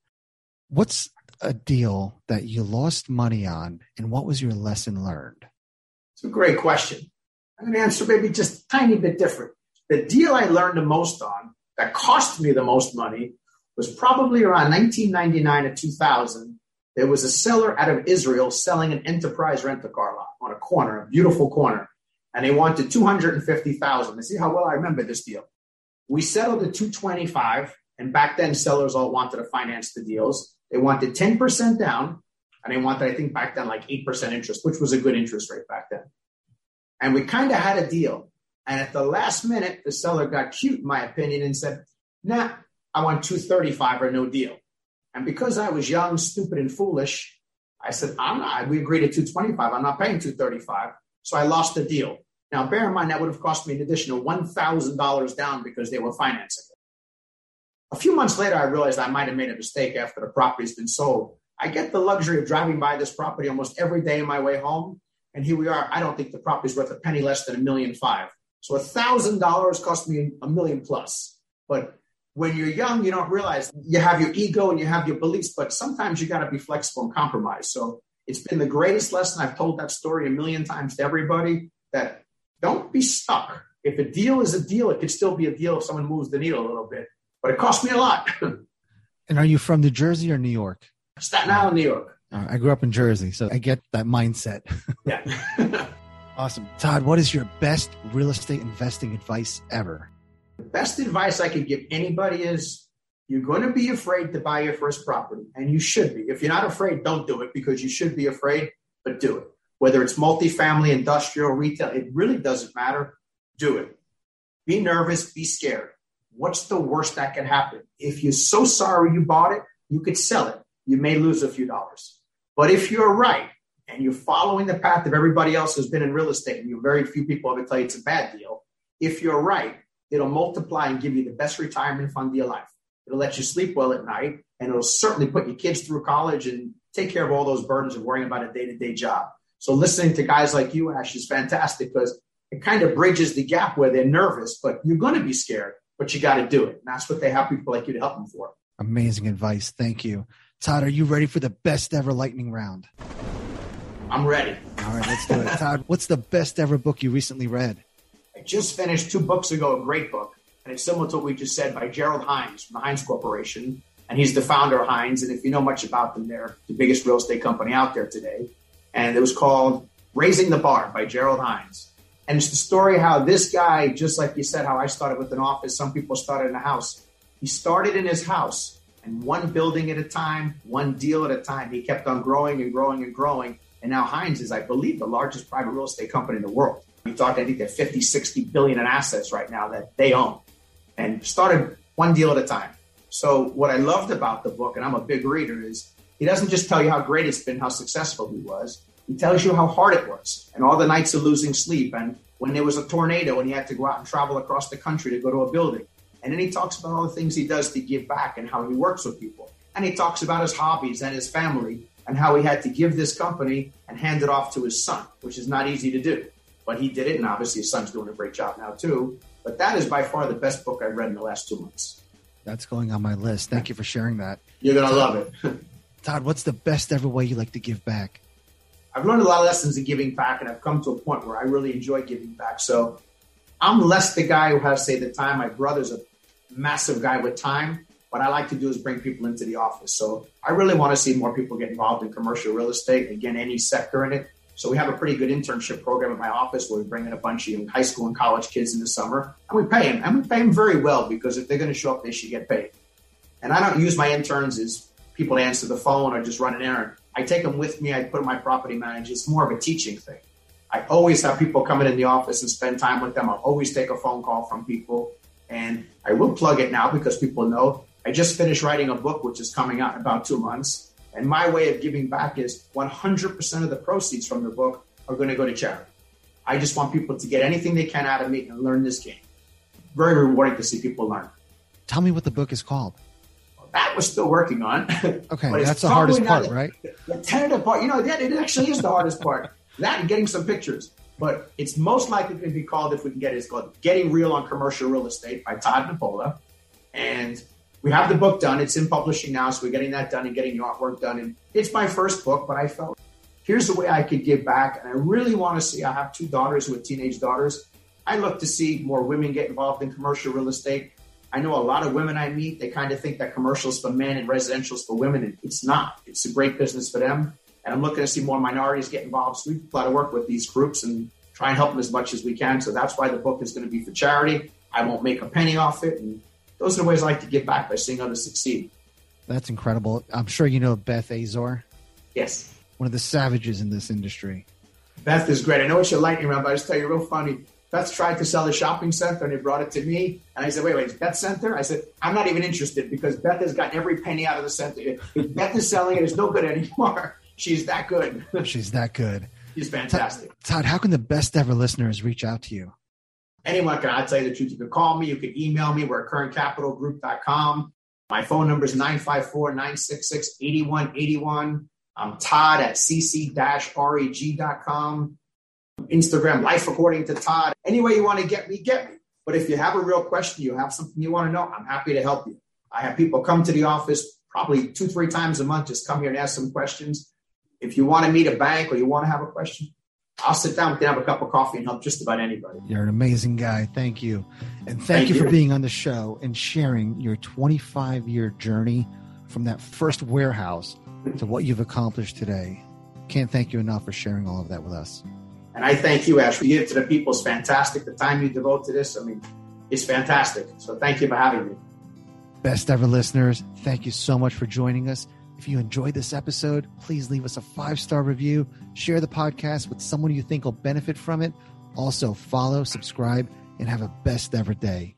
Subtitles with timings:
[0.69, 5.47] What's a deal that you lost money on, and what was your lesson learned?
[6.15, 7.11] It's a great question.
[7.59, 9.53] I'm going to answer maybe just a tiny bit different.
[9.89, 13.33] The deal I learned the most on that cost me the most money
[13.77, 16.59] was probably around 1999 to 2000.
[16.97, 20.57] There was a seller out of Israel selling an enterprise rental car lot on a
[20.57, 21.89] corner, a beautiful corner,
[22.35, 24.13] and they wanted 250,000.
[24.13, 25.45] And see how well I remember this deal.
[26.09, 30.57] We settled at 225, and back then sellers all wanted to finance the deals.
[30.73, 32.21] They wanted 10% down,
[32.65, 35.51] and they wanted, I think, back then like 8% interest, which was a good interest
[35.53, 36.03] rate back then.
[37.01, 38.33] And we kind of had a deal.
[38.69, 41.85] And at the last minute, the seller got cute, in my opinion, and said,
[42.23, 42.51] nah,
[42.93, 44.59] I want 235 or no deal.
[45.15, 47.35] And because I was young, stupid, and foolish,
[47.83, 49.73] I said, I'm not, we agreed at 225.
[49.73, 50.91] I'm not paying 235.
[51.23, 52.19] So I lost the deal.
[52.53, 55.99] Now, bear in mind, that would have cost me an additional $1,000 down because they
[55.99, 57.97] were financing it.
[57.97, 60.75] A few months later, I realized I might have made a mistake after the property's
[60.75, 61.37] been sold.
[61.59, 64.61] I get the luxury of driving by this property almost every day on my way
[64.61, 65.01] home.
[65.33, 65.89] And here we are.
[65.91, 68.29] I don't think the property's worth a penny less than a million five.
[68.69, 71.39] So a thousand dollars cost me a million plus.
[71.71, 71.99] But
[72.35, 75.55] when you're young, you don't realize you have your ego and you have your beliefs,
[75.57, 77.73] but sometimes you got to be flexible and compromise.
[77.73, 79.43] So it's been the greatest lesson.
[79.43, 82.25] I've told that story a million times to everybody that
[82.61, 83.63] don't be stuck.
[83.85, 86.29] If a deal is a deal, it could still be a deal if someone moves
[86.31, 87.09] the needle a little bit,
[87.43, 88.29] but it cost me a lot.
[88.43, 90.91] and are you from New Jersey or New York?
[91.19, 92.19] Staten Island, New York.
[92.31, 94.61] Uh, I grew up in Jersey, so I get that mindset.
[95.07, 95.89] yeah.
[96.39, 96.69] Awesome.
[96.79, 100.09] Todd, what is your best real estate investing advice ever?
[100.57, 102.87] The best advice I could give anybody is
[103.27, 106.23] you're going to be afraid to buy your first property, and you should be.
[106.29, 108.71] If you're not afraid, don't do it because you should be afraid,
[109.05, 109.49] but do it.
[109.79, 113.19] Whether it's multifamily, industrial, retail, it really doesn't matter.
[113.59, 113.99] Do it.
[114.65, 115.91] Be nervous, be scared.
[116.37, 117.83] What's the worst that could happen?
[117.99, 120.63] If you're so sorry you bought it, you could sell it.
[120.87, 122.21] You may lose a few dollars.
[122.57, 123.51] But if you're right,
[123.89, 126.81] and you're following the path of everybody else who's been in real estate, and you
[126.81, 128.63] very few people ever tell you it's a bad deal.
[129.01, 129.77] If you're right,
[130.11, 132.69] it'll multiply and give you the best retirement fund of your life.
[133.07, 136.47] It'll let you sleep well at night, and it'll certainly put your kids through college
[136.47, 139.29] and take care of all those burdens of worrying about a day to day job.
[139.59, 142.21] So listening to guys like you, Ash, is fantastic because
[142.51, 145.75] it kind of bridges the gap where they're nervous, but you're going to be scared,
[145.99, 146.77] but you got to do it.
[146.77, 148.53] And that's what they have people like you to help them for.
[148.79, 149.71] Amazing advice.
[149.71, 150.27] Thank you.
[150.61, 152.87] Todd, are you ready for the best ever lightning round?
[154.11, 154.57] I'm ready.
[154.79, 155.59] All right, let's do it.
[155.59, 157.77] Todd, what's the best ever book you recently read?
[158.35, 161.35] I just finished two books ago, a great book, and it's similar to what we
[161.35, 163.83] just said by Gerald Hines from the Hines Corporation.
[164.09, 165.23] And he's the founder of Hines.
[165.23, 168.07] And if you know much about them, they're the biggest real estate company out there
[168.07, 168.49] today.
[168.95, 171.91] And it was called Raising the Bar by Gerald Hines.
[172.27, 175.33] And it's the story how this guy, just like you said, how I started with
[175.33, 177.03] an office, some people started in a house.
[177.41, 181.43] He started in his house and one building at a time, one deal at a
[181.43, 181.71] time.
[181.71, 183.59] He kept on growing and growing and growing.
[183.83, 186.83] And now Hines is, I believe, the largest private real estate company in the world.
[187.05, 190.41] We talked, I think they're 50, 60 billion in assets right now that they own
[190.97, 192.71] and started one deal at a time.
[193.09, 196.51] So what I loved about the book, and I'm a big reader, is he doesn't
[196.51, 198.83] just tell you how great it's been, how successful he was.
[199.07, 202.19] He tells you how hard it was and all the nights of losing sleep and
[202.39, 204.77] when there was a tornado and he had to go out and travel across the
[204.77, 205.87] country to go to a building.
[206.23, 208.69] And then he talks about all the things he does to give back and how
[208.69, 209.51] he works with people.
[209.75, 212.97] And he talks about his hobbies and his family and how he had to give
[212.97, 216.27] this company and hand it off to his son, which is not easy to do.
[216.67, 219.21] But he did it, and obviously his son's doing a great job now too.
[219.45, 222.03] But that is by far the best book I've read in the last two months.
[222.45, 223.51] That's going on my list.
[223.51, 224.41] Thank you for sharing that.
[224.61, 225.59] You're gonna love it.
[226.03, 228.21] Todd, what's the best ever way you like to give back?
[228.95, 231.27] I've learned a lot of lessons in giving back, and I've come to a point
[231.27, 232.59] where I really enjoy giving back.
[232.59, 233.01] So
[233.61, 235.39] I'm less the guy who has, say, the time.
[235.39, 236.01] My brother's a
[236.51, 239.95] massive guy with time what I like to do is bring people into the office.
[239.95, 243.37] So I really want to see more people get involved in commercial real estate, again,
[243.37, 244.31] any sector in it.
[244.55, 247.13] So we have a pretty good internship program at my office where we bring in
[247.13, 250.03] a bunch of high school and college kids in the summer and we pay them
[250.05, 252.31] and we pay them very well because if they're going to show up, they should
[252.31, 252.71] get paid.
[253.41, 256.55] And I don't use my interns as people to answer the phone or just run
[256.55, 256.93] an errand.
[257.15, 257.95] I take them with me.
[257.95, 259.13] I put my property manager.
[259.13, 260.19] It's more of a teaching thing.
[260.73, 263.31] I always have people coming in the office and spend time with them.
[263.31, 265.13] I'll always take a phone call from people.
[265.49, 269.25] And I will plug it now because people know I just finished writing a book,
[269.25, 270.93] which is coming out in about two months.
[271.15, 275.17] And my way of giving back is 100% of the proceeds from the book are
[275.17, 275.85] going to go to charity.
[276.47, 279.01] I just want people to get anything they can out of me and learn this
[279.01, 279.21] game.
[279.95, 281.29] Very rewarding to see people learn.
[281.87, 282.95] Tell me what the book is called.
[283.73, 284.89] That we're still working on.
[285.31, 286.71] Okay, that's the hardest part, the, right?
[287.07, 289.55] The tentative part, you know, that it actually is the hardest part.
[289.79, 290.91] That and getting some pictures.
[291.21, 293.81] But it's most likely going to be called, if we can get it, it's called
[293.81, 296.39] Getting Real on Commercial Real Estate by Todd Napola.
[296.93, 297.41] And
[297.83, 298.61] we have the book done.
[298.61, 301.19] It's in publishing now, so we're getting that done and getting the artwork done.
[301.19, 302.99] And it's my first book, but I felt
[303.45, 304.81] here's the way I could give back.
[304.81, 307.65] And I really want to see, I have two daughters are teenage daughters.
[308.07, 310.93] I look to see more women get involved in commercial real estate.
[311.33, 313.91] I know a lot of women I meet, they kind of think that commercials for
[313.91, 315.25] men and residentials for women.
[315.25, 316.01] And it's not.
[316.07, 317.35] It's a great business for them.
[317.65, 319.39] And I'm looking to see more minorities get involved.
[319.39, 322.15] So we try to work with these groups and try and help them as much
[322.15, 322.61] as we can.
[322.61, 324.51] So that's why the book is going to be for charity.
[324.73, 326.01] I won't make a penny off it.
[326.01, 326.21] And
[326.59, 328.71] those are the ways I like to give back by seeing others succeed.
[329.27, 330.05] That's incredible.
[330.13, 331.65] I'm sure you know Beth Azor.
[332.15, 332.55] Yes.
[332.79, 334.47] One of the savages in this industry.
[335.05, 335.61] Beth is great.
[335.61, 337.39] I know it's your lightning round, but I just tell you real funny.
[337.71, 340.21] Beth tried to sell the shopping center and they brought it to me.
[340.35, 341.57] And I said, wait, wait, Beth Center?
[341.57, 344.51] I said, I'm not even interested because Beth has gotten every penny out of the
[344.51, 344.81] center.
[345.15, 347.17] If Beth is selling it, it's no good anymore.
[347.37, 348.25] She's that good.
[348.45, 349.29] She's that good.
[349.55, 350.33] She's fantastic.
[350.43, 352.73] Todd, how can the best ever listeners reach out to you?
[353.49, 354.51] Anyone can, I'll tell you the truth.
[354.51, 355.85] You can call me, you can email me.
[355.85, 357.73] We're at currentcapitalgroup.com.
[358.11, 361.67] My phone number is 954 966 8181.
[361.97, 363.35] I'm Todd at cc-reg.com.
[365.81, 367.55] Instagram, life according to Todd.
[367.65, 368.99] Any way you want to get me, get me.
[369.25, 371.65] But if you have a real question, you have something you want to know, I'm
[371.65, 372.39] happy to help you.
[372.71, 376.01] I have people come to the office probably two, three times a month, just come
[376.01, 377.11] here and ask some questions.
[377.63, 379.69] If you want to meet a bank or you want to have a question,
[380.25, 382.59] I'll sit down with you, have a cup of coffee, and help just about anybody.
[382.67, 383.69] You're an amazing guy.
[383.73, 384.25] Thank you.
[384.67, 385.31] And thank, Thank you, for you.
[385.31, 388.87] being on the show and sharing your 25 year journey
[389.29, 390.77] from that first warehouse
[391.19, 392.63] to what you've accomplished today.
[393.09, 395.05] Can't thank you enough for sharing all of that with us.
[395.55, 396.43] And I thank you, Ash.
[396.43, 397.85] You give to the people is fantastic.
[397.85, 399.23] The time you devote to this, I mean,
[399.71, 400.47] it's fantastic.
[400.59, 401.55] So thank you for having me.
[402.43, 405.09] Best ever listeners, thank you so much for joining us.
[405.39, 409.69] If you enjoyed this episode, please leave us a five star review, share the podcast
[409.69, 411.33] with someone you think will benefit from it.
[411.77, 414.98] Also, follow, subscribe, and have a best ever day.